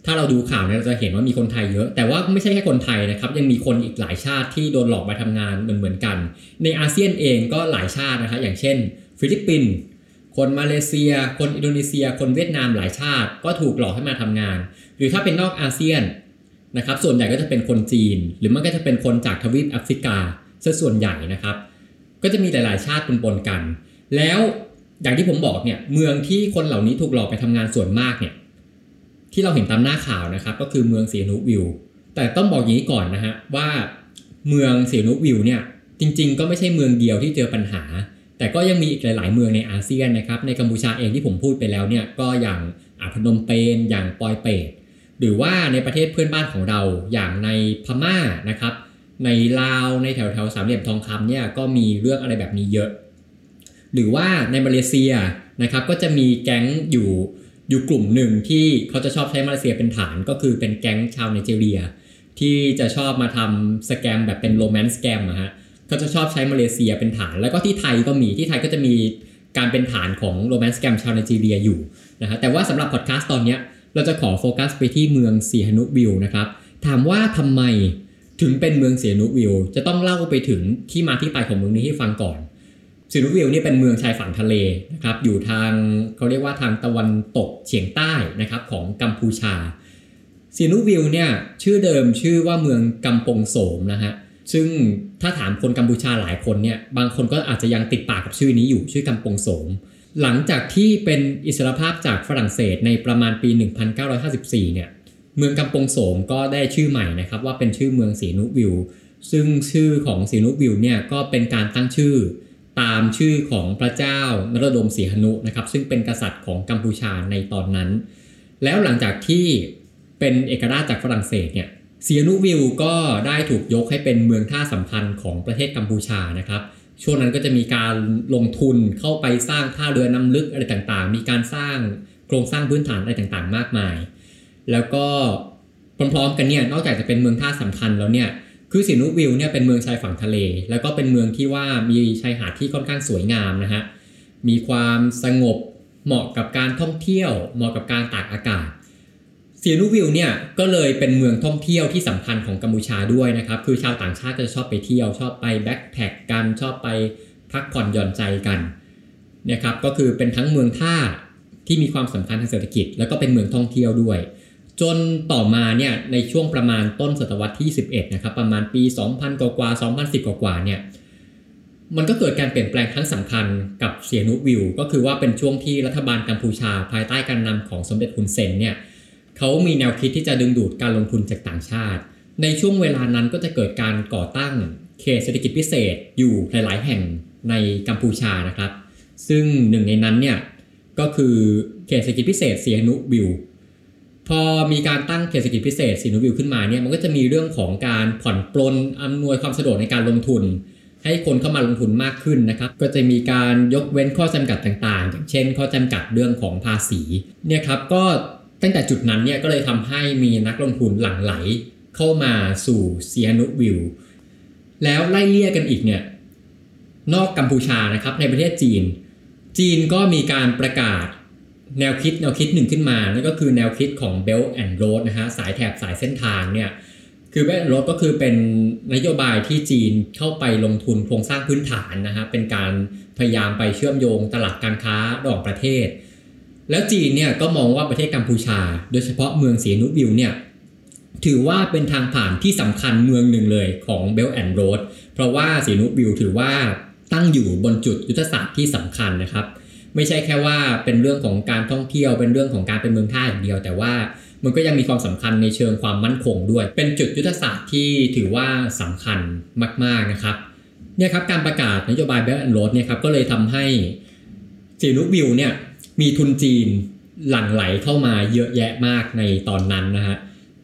[0.07, 6.17] ถ้าเราดูข่าวเนี่ยเราจะเห็นว่ามีคนไทยเยอะ แต่ว่าไม่ใช่แค่คนไทยนะครับ ยังมีคนอีกหลายชาติที่โดนหลอกมาทำงานเหมือนเหมือนกัน
[6.63, 8.77] ในอาเซียนเองก็หลายชาตินะครับอย่างเช่น
[9.21, 9.73] ฟิลิปปินส์
[10.37, 14.59] คนมาเลเซีย คนอินโดนีเซีย คนเวียดนามหลายชาติ ก็ถูกหลอกให้มาทำงาน
[14.97, 16.03] หรือถ้าเป็นนอกอาเซียน
[16.77, 20.17] นะครับส่วนใหญ่ก็จะเป็นคนจีน หรือมันก็จะเป็นคนจากทวีปแอฟริกา
[20.65, 21.57] ซะส่วนใหญ่นะครับ
[22.23, 23.63] ก็จะมีหลาย ๆ ชาติปนๆกัน
[24.17, 24.41] แล้ว
[25.03, 28.33] อย่างที่ผมบอกเนี่ยเมืองที่คนเหล่านี้ถูกหลอกไปทำงานส่วนมากเนี่ย
[29.35, 31.65] ที่เราเห็นตามหน้าข่าวนะครับ ก็คือเมืองสีหนุวิลล์
[32.15, 33.69] แต่ต้องบอกอย่างนี้ก่อนนะฮะว่า
[34.49, 35.61] เมืองเสียนุวิวเนี่ย
[36.01, 37.83] จริง ๆ ก็ไม่ใช่เมืองเดียวที่เจอปัญหา
[38.39, 42.61] แต่ก็ยังมีอีกหลาย ๆ เมืองในอาเซียนนะครับในกัมพูชาเองที่ผมพูดไปแล้วเนี่ยก็อย่าง
[43.01, 44.69] อาพนมเปญอย่างปอยเปต
[45.21, 46.81] หรือว่าในประเทศเพื่อนบ้านของเรา
[47.13, 47.49] อย่างใน
[47.85, 48.17] พม่า
[48.51, 48.75] นะครับ
[49.25, 49.29] ใน
[49.61, 52.89] ลาวในแถวแถวๆสามเหลี่ยมทองคำเนี่ยก็มีเรื่องอะไรแบบนี้เยอะ
[53.95, 55.13] หรือว่าในมาเลเซีย
[55.63, 57.11] นะครับก็จะมีแก๊งอยู่
[57.69, 61.81] อยู่กลุ่มหนึ่งที่เขาจะชอบใช้มาเลเซียเป็นฐานก็คือเป็นแก๊งชาวไนจีเรีย
[62.41, 65.51] ที่จะชอบมาทำสแกมแบบเป็นโรแมนต์สแกมอะฮะ
[65.89, 68.95] เขาจะชอบใช้มาเลเซียเป็นฐาน แล้วก็ที่ไทยก็มีที่ไทยก็จะมี
[69.59, 71.79] การเป็นฐานของโรแมนต์สแกมชาวไนจีเรียอยู่
[72.23, 73.59] นะฮะแต่ว่าสำหรับพอดแคสต์ตอนเนี้ย
[73.95, 76.47] เราจะขอโฟกัสไปที่เมืองเสีฮนุวิวนะครับ
[76.87, 77.63] ถามว่าทำไม
[78.41, 80.61] ถึงเป็นเมืองเสียนุวิวจะต้องเล่าไปถึง
[80.91, 82.39] ที่มาที่ไปของเมืองนี้ให้ฟังก่อน
[83.15, 84.55] เสียนุวิวนี่เป็นเมืองชายฝั่งทะเล
[84.95, 85.73] นะครับอยู่ทาง
[86.17, 89.55] เขาเรียกว่าทางตะวันตกเฉียงใต้นะครับของกัมพูชา
[90.55, 91.31] เสีนุวิวเนี่ย
[91.63, 94.13] ชื่อเดิมชื่อว่าเมืองกัมปงโสมนะฮะ
[94.53, 94.67] ซึ่ง
[95.23, 99.67] ถ้าถามคนกัมพูชาหลายคนเนี่ยบางคนก็อาจจะยังติดปากกับชื่อนี้อยู่ชื่อกัมปงโสม
[100.23, 103.51] หลังจากที่เป็นอิสรภาพจากฝรั่งเศสในประมาณปี
[104.13, 104.89] 1954 เนี่ย
[105.37, 108.75] เมืองกำปงโสมก็ได้ชื่อใหม่นะครับว่าเป็นชื่อเมืองสีนุวิว
[109.31, 112.17] ซึ่งชื่อของสีนุวิวเนี่ยก็เป็นการตั้งชื่อ
[112.81, 114.21] ตามชื่อของพระเจ้า
[114.53, 117.89] นรดมสีหนุนะครับซึ่งเป็นกษัตริย์ของกัมพูชาในตอนนั้น
[118.65, 119.47] แล้วหลังจากที่
[120.19, 121.69] เป็นเอกราชจากฝรั่งเศสเนี่ย
[122.07, 122.95] สีนุวิวก็
[123.27, 126.63] ได้ถูกยกให้เป็นเมืองท่าสำคัญของประเทศกัมพูชานะครับ
[127.03, 127.95] ช่วงนั้นก็จะมีการ
[128.35, 131.77] ลงทุนเข้าไปสร้างท่าเรือน้ำลึกอะไรต่างๆ มีการสร้าง
[132.27, 133.97] โครงสร้างพื้นฐานอะไรต่างๆ มากมาย
[134.73, 135.07] แล้วก็
[135.97, 138.29] พร้อมๆกันเนี่ยนอกจากจะเป็นเมืองท่าสำคัญแล้วเนี่ย
[138.77, 140.37] คือสินุวิวเนี่ยเป็นเมืองชายฝั่งทะเล
[140.71, 143.83] แล้วก็เป็นเมืองที่ว่ามีชายหาดที่ค่อนข้างสวยงามนะฮะ
[144.49, 145.59] มีความสงบ
[146.07, 148.69] เหมาะกับการท่องเที่ยว เหมาะกับการตากอากาศ
[149.63, 156.89] สินุวิวเนี่ยก็เลยเป็นเมืองท่องเที่ยวที่สำคัญของกัมพูชาด้วยนะครับ คือชาวต่างชาติจะชอบไปเที่ยว ชอบไปแบ็คแพคกันชอบไป
[157.53, 158.59] พักผ่อนหย่อนใจกัน
[159.47, 160.95] เนี่ยครับก็คือเป็นทั้งเมืองท่า
[161.67, 164.19] ที่มีความสำคัญทางเศรษฐกิจ แล้วก็เป็นเมืองท่องเที่ยวด้วย
[164.81, 164.97] จน
[165.33, 168.83] ต่อมาเนี่ยในช่วงประมาณต้นศตวรรษที่ 11นะครับประมาณปี
[169.13, 170.81] 2000 กว่ากว่า2010 กว่ากว่าเนี่ย
[171.97, 173.47] มันก็เกิดการเปลี่ยนแปลงครั้งสำคัญ
[173.83, 178.75] กับเสียนุวิว ก็คือว่าเป็นช่วงที่รัฐบาลกัมพูชา ภายใต้การนำของสมเด็จฮุนเซนเนี่ย
[179.39, 182.03] เขามีแนวคิดที่จะดึงดูดการลงทุนจากต่างชาติ
[182.43, 184.55] ในช่วงเวลานั้นก็จะเกิดการก่อตั้ง
[185.01, 187.03] เขตเศรษฐกิจพิเศษอยู่หลาย ๆ แห่ง
[187.51, 187.55] ใน
[187.89, 188.71] กัมพูชานะครับ
[189.29, 190.39] ซึ่งหนึ่งในนั้นเนี่ย
[190.99, 191.35] ก็คือ
[191.87, 193.29] เขตเศรษฐกิจพิเศษเสียนุวิว
[194.29, 194.41] พอ
[194.73, 200.43] มีการตั้งเขตเศรษฐกิจพิเศษสีนูวิวขึ้นมาเนี่ยมันก็จะมีเรื่องของการผ่อนปลนอำนวยความสะดวกในการลงทุน
[201.05, 207.01] ให้คนเข้ามาลงทุนมากขึ้นนะครับ ก็จะมีการยกเว้นข้อจำกัดต่างๆ อย่างเช่น ข้อจำกัดเรื่องของภาษี
[207.47, 208.03] เนี่ยครับก็
[208.63, 211.33] ตั้งแต่จุดนั้นเนี่ยก็เลยทำให้มีนักลงทุนหลั่งไหล
[211.97, 212.35] เข้ามา
[212.67, 213.79] สู่เซียนุวิว
[214.85, 216.03] แล้วไล่เลี่ยกันอีกเนี่ย
[217.15, 218.83] นอกกัมพูชานะครับในประเทศจีน
[219.59, 221.07] จีนก็มีการประกาศ
[221.81, 226.71] แนวคิดแนวคิดหนึ่งขึ้นมา นั่นก็คือแนวคิดของ Belt and Road นะฮะสายแถบสายเส้นทางเนี่ย
[227.33, 228.35] คือ Belt and Road ก็คือเป็น
[228.95, 232.73] นโยบายที่จีนเข้าไปลงทุนโครงสร้างพื้นฐานนะฮะเป็นการ
[233.19, 235.87] พยายามไปเชื่อมโยงตลาดการค้าระหว่างประเทศ
[236.71, 238.61] แล้วจีนเนี่ยก็มองว่าประเทศกัมพูชา
[238.93, 240.33] โดยเฉพาะเมืองสีนุวิวเนี่ย
[241.25, 244.81] ถือว่าเป็นทางผ่านที่สำคัญเมืองหนึ่งเลยของเบลแอนด์โรด
[245.15, 246.51] เพราะว่าสีนุวิวถือว่า
[247.13, 249.47] ตั้งอยู่บนจุดยุทธศาสตร์ที่สำคัญนะครับ
[249.95, 253.93] ไม่ใช่แค่ว่าเป็นเรื่องของการท่องเที่ยว เป็นเรื่องของการเป็นเมืองท่าอย่างเดียว แต่ว่า
[254.45, 258.47] มันก็ยังมีความสำคัญในเชิงความมั่นคงด้วย เป็นจุดยุทธศาสตร์ที่ถือว่า
[258.81, 259.19] สำคัญ
[259.85, 260.37] มาก ๆนะครับ
[260.97, 263.65] เนี่ยครับการประกาศนโยบายเบลแอนด์โรดเนี่ยครับก็เลยทำให้
[264.81, 265.53] สีนุวิวเนี่ย
[266.01, 266.69] มีทุนจีน
[267.31, 270.17] หลั่งไหลเข้ามาเยอะแยะมากในตอนนั้นนะฮะ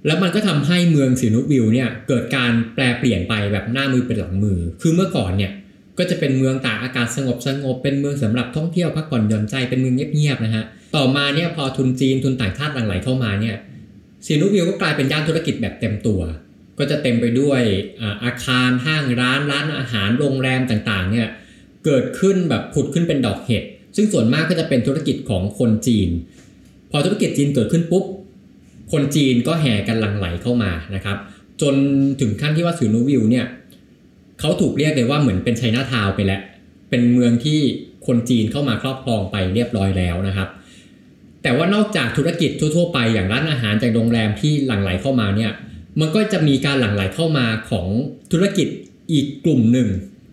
[0.06, 5.52] แล้วมันก็ทำให้เมืองสินุวิวเนี่ยเกิดการแปลเปลี่ยนไปแบบหน้ามือเป็นหลังมือ คือเมื่อก่อนเนี่ย
[6.00, 10.64] ก็จะเป็นเมืองตากอากาศสงบสงบเป็นเมืองสำหรับท่องเที่ยวพักผ่อนหย่อนใจเป็นเมืองเงียบๆนะฮะ
[10.96, 13.56] ต่อมาเนี่ยพอทุนจีนทุนต่างชาติหลั่งไหลเข้ามาเนี่ย
[14.26, 16.20] สินุวิวก็กลายเป็นย่านธุรกิจแบบเต็มตัว
[16.78, 17.62] ก็จะเต็มไปด้วย
[18.24, 21.28] อาคารห้างร้านร้านอาหารโรงแรมต่างๆเนี่ย
[21.84, 23.62] เกิดขึ้นแบบผุดขึ้นเป็นดอกเห็ด
[23.96, 26.08] ซึ่งส่วนมากก็จะเป็นธุรกิจของคนจีน
[26.90, 28.04] พอธุรกิจจีนเกิดขึ้นปุ๊บ
[28.92, 31.16] คนจีนก็แห่กันหลั่งไหลเข้ามานะครับ
[31.62, 31.74] จน
[32.20, 33.46] ถึงขั้นที่ว่าสินูวิวเนี่ย
[34.40, 36.40] เขาถูกเรียกเลยว่าเหมือนเป็นไชน่าทาวไปแล้ว
[36.90, 37.58] เป็นเมืองที่
[38.06, 40.48] คนจีนเข้ามาครอบครองไปเรียบร้อยแล้วนะครับ
[41.42, 45.52] แต่ว่านอกจากธุรกิจทั่วๆไปอย่างร้านอาหารจากโรงแรมที่หลั่งไหลเข้ามาเนี่ย
[46.00, 47.86] มันก็จะมีการหลั่งไหลเข้ามาของ
[48.32, 48.68] ธุรกิจ
[49.12, 49.88] อีกกลุ่มหนึ่ง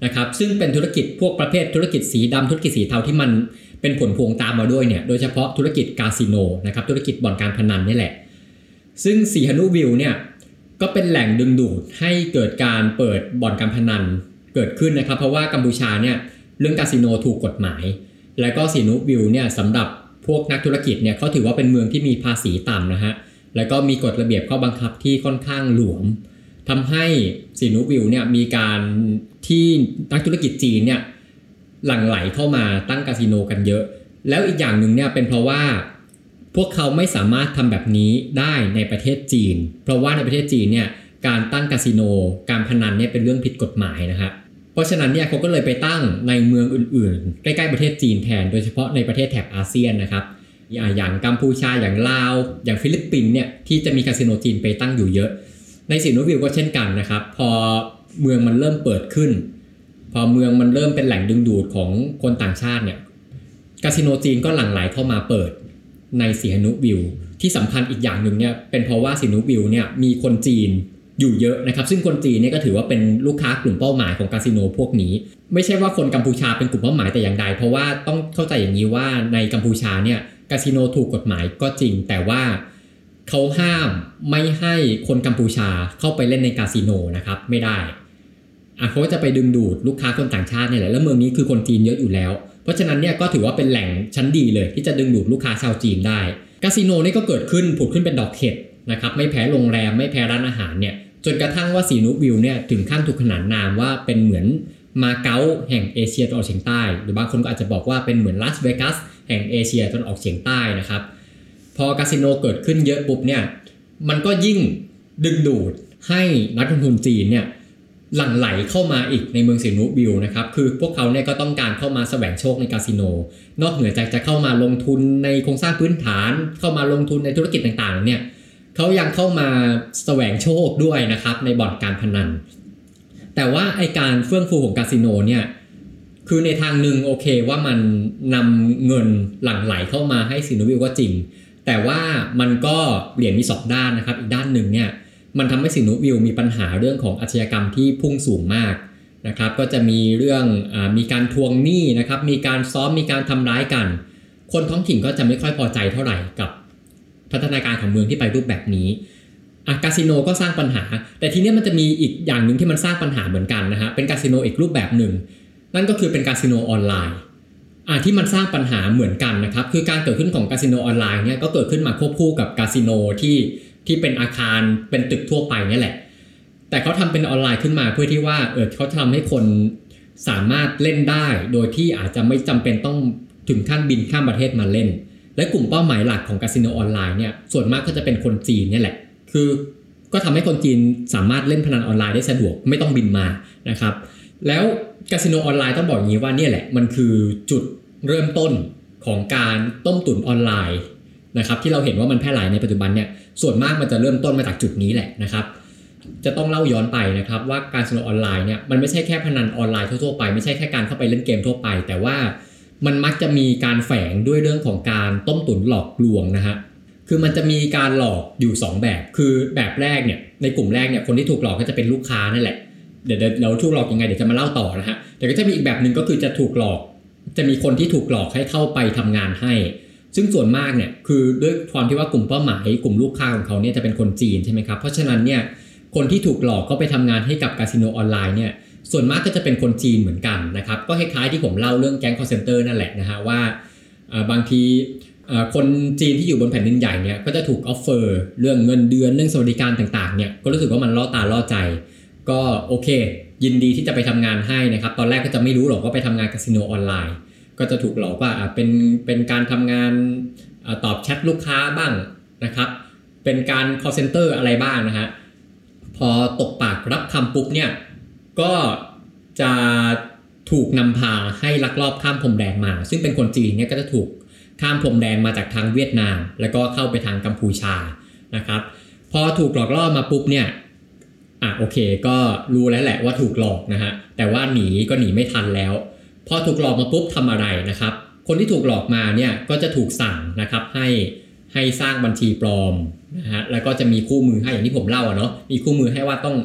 [0.06, 3.30] นะครับซึ่งเป็นธุรกิจพวกประเภทธุรกิจสีดำธุรกิจสีเทาที่มัน
[3.82, 8.14] เป็นผลพวงตามมาด้วยเนี่ยโดยเฉพาะธุรกิจคาสิโนนะครับธุรกิจบ่อนการพนันนี่แหละ
[9.04, 10.14] ซึ่งสีฮานุวิวเนี่ย
[10.82, 14.04] ก็เป็นแหล่งดึงดูดให้เกิดการเปิดบ่อนการพนัน
[14.56, 16.16] เกิดขึ้นนะครับ เพราะว่ากัมพูชาเนี่ย
[16.60, 17.84] เรื่องคาสิโนถูกกฎหมาย
[18.42, 19.88] แล้วก็สีนุวิวเนี่ยสำหรับ
[20.28, 23.14] พวกนักธุรกิจเนี่ยเขาถือว่าเป็นเมืองที่มีภาษีต่ำนะฮะ
[23.56, 26.04] แล้วก็มีกฎระเบียบข้อบังคับที่ค่อนข้างหลวม
[26.70, 27.06] ทำให้
[27.60, 28.80] สีนุวิวเนี่ยมีการ
[29.48, 29.66] ที่
[30.12, 31.02] นักธุรกิจจีนเนี่ย
[31.86, 33.84] หลั่งไหลเข้ามาตั้งคาสิโนกันเยอะ
[34.30, 35.62] แล้วอีกอย่างหนึ่งเนี่ยเป็นเพราะว่า
[36.58, 40.88] พวกเขาไม่สามารถทำแบบนี้ได้ในประเทศจีน เพราะว่าในประเทศจีนเนี่ย
[41.28, 42.02] การตั้งคาสิโน
[42.50, 44.32] การพนันเนี่ยเป็นเรื่องผิดกฎหมายนะครับ
[44.74, 50.24] เพราะฉะนั้นเนี่ยเขาก็เลยไปตั้งในเมืองอื่นๆ ใกล้ๆประเทศจีนแทน โดยเฉพาะในประเทศแถบอาเซียนนะครับ
[50.96, 52.34] อย่างกัมพูชาอย่างลาว
[52.66, 55.30] อย่างฟิลิปปินส์เนี่ยที่จะมีคาสิโนจีนไปตั้งอยู่เยอะ
[55.90, 57.50] ในสีหนุวิลล์ก็เช่นกันนะครับ พอ
[58.22, 59.32] เมืองมันเริ่มเปิดขึ้น
[60.14, 61.90] พอเมืองมันเริ่มเป็นแหล่งดึงดูดของ
[62.24, 62.98] คนต่างชาติเนี่ย
[63.84, 65.52] คาสิโนจีนก็หลั่งไหลเข้ามาเปิด
[66.20, 67.00] ในสีหนุวิลล์
[67.42, 70.70] ที่สำคัญอีกอย่างหนึ่งเนี่ยเป็นเพราะว่าสีหนุวิลล์เนี่ยมีคนจีน
[71.20, 75.14] อยู่เยอะนะครับ ซึ่งคนจีนเนี่ยก็ถือว่าเป็นลูกค้ากลุ่มเป้าหมายของคาสิโนพวกนี้
[75.54, 82.42] ไม่ใช่ว่าคนกัมพูชาเป็นกลุ่มเป้าหมายแต่อย่างใด เพราะว่าต้องเข้าใจอย่างนี้ว่าในกัมพูชาเนี่ยคาสิโนถูกกฎหมายก็จริง แต่ว่า
[83.30, 83.90] เขาห้าม
[84.30, 84.76] ไม่ให้
[85.08, 87.78] คนกัมพูชาเข้าไปเล่นในคาสิโนนะครับไม่ได้
[88.80, 92.32] อะเขาจะไปดึงดูดลูกค้าคนต่างชาตินี่แหละแล้วเมืองนี้คือคนจีนเยอะอยู่แล้ว
[92.68, 96.22] เพราะฉะนั้นเนี่ยก็ถือว่าเป็นแหล่งชั้นดีเลยที่จะดึงดูดลูกค้าชาวจีนได้
[96.64, 98.56] คาสิโนนี่ก็เกิดขึ้นผุดขึ้นเป็นดอกเห็ด
[98.92, 100.94] นะครับไม่แพ้โรงแรมไม่แพ้ร้านอาหารเนี่ย
[101.26, 104.46] จนกระทั่งว่าสีนุวิวเนี่ยถึงขั้นถูกขนานนามว่าเป็นเหมือน
[105.04, 105.38] มาเก๊า
[105.70, 108.96] แห่งเอเชียตะวันออกเฉียงใต้ หรือบางคนก็อาจจะบอกว่าเป็นเหมือนลาสเวกัส
[109.28, 111.02] แห่งเอเชียตะวันออกเฉียงใต้นะครับ
[111.78, 113.42] พอคาสิโนเกิดขึ้นเยอะปุ๊บเนี่ย
[114.10, 114.60] มันก็ยิ่ง
[115.26, 115.72] ดึงดูด
[116.10, 116.22] ให้
[116.58, 117.46] นักลงทุนจีนเนี่ย
[118.16, 123.02] หลั่งไหลเข้ามาอีกในเมืองสินูบิลนะครับคือพวกเขาเนี่ยก็ต้องการเข้ามาแสวงโชคในคาสิโน
[123.62, 128.22] นอกเหนือจากจะเข้ามาลงทุนในโครงสร้างพื้นฐาน เข้ามาลงทุนในธุรกิจต่างๆเนี่ย
[128.76, 129.48] เขายังเข้ามา
[130.06, 132.30] แสวงโชคด้วยนะครับในบ่อนการพนัน
[133.36, 135.44] แต่ว่าไอการเฟื่องฟูของคาสิโนเนี่ย
[136.28, 137.80] คือในทางหนึ่งโอเคว่ามัน
[138.36, 139.08] นำเงิน
[139.44, 141.12] หลั่งไหลเข้ามาให้ซินูวิลก็จริง
[141.66, 142.00] แต่ว่า
[142.40, 142.78] มันก็
[143.16, 144.90] เหรียญมีสองด้านนะครับอีกด้านหนึ่งเนี่ย
[145.40, 148.76] มันทำให้สินุวิวมีปัญหาเรื่องของอาชญากรรมที่พุ่งสูงมาก
[149.28, 153.88] นะครับ ก็จะมีเรื่องอมีการทวงหนี้นะครับ มีการซ้อมมีการทำร้ายกัน
[154.54, 156.50] คนท้องถิ่นก็จะไม่ค่อยพอใจเท่าไหร่กับ
[157.32, 158.88] พัฒนาการของเมืองที่ไปรูปแบบนี้
[159.68, 160.84] อะคาสิโนก็สร้างปัญหา
[161.20, 165.14] แต่ทีนี้มันจะมีอีกอย่างหนึ่งที่มันสร้างปัญหาเหมือนกันนะฮะเป็นคาสิโนอีกรูปแบบหนึ่ง
[165.76, 167.18] นั่นก็คือเป็นคาสิโนออนไลน์
[167.88, 172.90] อ่าที่มันสร้างปัญหาเหมือนกันนะครับ คือการเกิดขึ้นของคาสิโนออนไลน์เนี่ยก็เกิดขึ้นมาควบคู่กับคาสิโน
[173.22, 173.36] ที่
[173.88, 175.96] ที่เป็นอาคารเป็นตึกทั่วไปนี่แหละ
[176.70, 179.46] แต่เขาทำเป็นออนไลน์ขึ้นมาเพื่อที่ว่าเออเขาทำให้คน
[180.28, 182.98] สามารถเล่นได้ โดยที่อาจจะไม่จำเป็นต้อง
[183.50, 184.90] ถึงขั้นบินข้ามประเทศมาเล่น
[185.38, 188.96] และกลุ่มเป้าหมายหลักของคาสิโนออนไลน์เนี่ยส่วนมากก็จะเป็นคนจีนนี่แหละ
[189.32, 189.48] คือ
[190.14, 190.80] ก็ทำให้คนจีน
[191.14, 193.26] สามารถเล่นพนันออนไลน์ได้สะดวกไม่ต้องบินมา
[193.70, 193.94] นะครับ
[194.48, 194.64] แล้ว
[195.12, 197.14] คาสิโนออนไลน์ต้องบอกอย่างนี้ว่าเนี่ยแหละมันคือ
[197.52, 197.64] จุด
[198.08, 198.52] เริ่มต้น
[199.06, 200.80] ของการต้มตุ๋นออนไลน์
[201.40, 203.08] นะครับที่เราเห็นว่ามันแพร่หลายในปัจจุบันเนี่ย
[203.42, 205.46] ส่วนมากมันจะเริ่มต้นมาจากจุดนี้แหละนะครับ
[206.26, 212.16] จะต้องเล่าย้อนไปนะครับว่าคาสิโนออนไลน์เนี่ยมันไม่ใช่แค่พนันออนไลน์ทั่วไปไม่ใช่แค่การเข้าไปเล่นเกมทั่วไป แต่ว่า
[212.86, 216.56] มันมักจะมีการแฝงด้วยเรื่องของการต้มตุ๋นหลอกลวงนะฮะ
[217.08, 222.58] คือมันจะมีการหลอกอยู่ 2 แบบ คือแบบแรกเนี่ยในกลุ่มแรกเนี่ยคนที่ถูกหลอกก็จะเป็นลูกค้านั่นแหละ
[223.06, 226.80] เดี๋ยวเราถูกหลอกยังไงเดี๋ยวจะมาเล่าต่อนะฮะแต่ก็จะมีอีกแบบหนึ่งก็คือจะถูกหลอก
[227.38, 229.54] จะมีคนที่ถูกหลอกให้เข้าไปทำงานให้
[230.18, 235.42] ซึ่งส่วนมากเนี่ยคือด้วยความที่ว่ากลุ่มเป้าหมายกลุ่มลูกค้าของเขาเนี่ยจะเป็นคนจีนใช่ไหมครับเพราะฉะนั้นเนี่ย
[235.96, 238.52] คนที่ถูกหลอกก็ไปทำงานให้กับคาสิโนออนไลน์เนี่ย
[238.92, 243.40] ส่วนมากก็จะเป็นคนจีนเหมือนกันนะครับก็คล้ายๆที่ผมเล่าเรื่องแก๊ง call center นั่นแหละนะฮะว่า
[244.32, 244.62] บางที
[245.56, 245.66] คน
[246.02, 251.56] จีนที่อยู่บนแผ่นดินใหญ่เนี่ยก็จะถูก offer เรื่องเงินเดือนเรื่องสวัสดิการต่างๆเนี่ยก็รู้สึกว่ามันล่อตาล่อใจ
[252.30, 252.88] ก็โอเค
[253.44, 257.16] ยินดีที่จะไปทำงานให้นะครับตอนแรกก็จะไม่รู้หรอกว่าไปทำงานคาสิโนออนไลน์
[257.60, 258.70] ก็จะถูกหลอกว่าเป็น
[259.06, 259.94] เป็นการทำงาน
[260.84, 261.94] ตอบแชทลูกค้าบ้าง
[262.46, 262.70] นะครับ
[263.24, 265.08] เป็นการ call center อะไรบ้างนะฮะ
[265.98, 267.70] พอตกปากรับคำปุ๊บเนี่ย
[268.42, 268.54] ก็
[269.42, 269.52] จะ
[270.52, 274.08] ถูกนำพาให้ลักลอบข้ามพรมแดนมา ซึ่งเป็นคนจีนเนี่ยก็จะถูก
[274.62, 277.76] ข้ามพรมแดนมาจากทางเวียดนาม แล้วก็เข้าไปทางกัมพูชา
[278.36, 278.62] นะครับ
[279.12, 280.48] พอถูกหลอกล่อมาปุ๊บเนี่ย
[281.44, 282.18] อะโอเค ก็
[282.54, 285.74] รู้แล้วแหละว่าถูกหลอกนะฮะแต่ว่าหนีก็หนีไม่ทันแล้ว
[286.28, 287.94] พอถูกหลอกมาปุ๊บทำอะไรนะครับ
[288.28, 290.88] คนที่ถูกหลอกมาเนี่ยก็จะถูกสั่งนะครับให้
[291.54, 292.74] ให้สร้างบัญชีปลอม
[293.20, 296.38] นะฮะแล้วก็จะมีคู่มือให้อย่างที่ผมเล่าอะเนาะมีคู่มือให้ว่าต้อง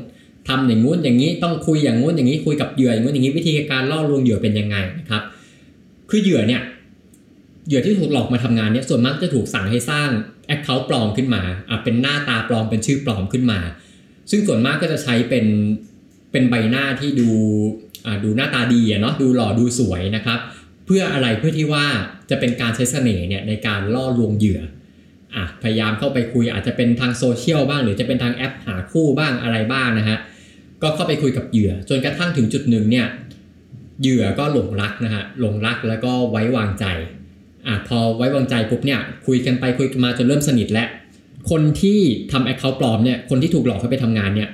[0.49, 5.23] ทำอย่างงู้นอย่างนี้ต้องคุยอย่างงู้นอย่างนี้คุยกับเหยื่ออย่างงู้นอย่างนี้วิธีการล่อลวงเหยื่อเป็นยังไงนะครับ
[6.11, 6.63] คือเหยื่อเนี่ย
[7.67, 10.09] เหยื่อที่ถูกหลอกมาทำงานเนี่ยส่วนมากจะถูกสั่งให้สร้าง
[10.47, 13.59] แอคเคาท์ปลอมขึ้นมาอะเป็นหน้าตาปลอมเป็นชื่อปลอมขึ้นมา
[14.31, 15.47] ซึ่งส่วนมากก็จะใช้เป็น
[16.33, 17.31] เป็นใบหน้าที่ดู
[18.25, 20.39] ดูหน้าตาดีเนาะดูหล่อดูสวยนะครับ
[20.87, 21.87] เพื่ออะไรเพื่อที่ว่า
[22.31, 24.61] จะเป็นการใช้เสน่ห์เนี่ยในการล่อลวงเหยื่อ
[25.35, 30.19] อะพยายามเข้าไปคุยอาจจะเป็นทางโซเชียลบ้าง หรือจะเป็นทางแอปหาคู่บ้างอะไรบ้างนะฮะ
[30.83, 33.07] ก็เข้าไปคุยกับเหยื่อ จนกระทั่งถึงจุดหนึ่งเนี่ย
[34.01, 36.85] เหยื่อก็หลงรักนะฮะหลงรักแล้วก็ไว้วางใจ
[37.67, 40.89] อะพอไว้วางใจปุ๊บเนี่ยคุยกันไปคุยกันมาจนเริ่มสนิทแล้ว
[41.51, 41.99] คนที่
[42.33, 44.49] ทำแอคเคาท์ปลอมเนี่ยคนที่ถูกหลอกให้าไปทำงานเนี่ย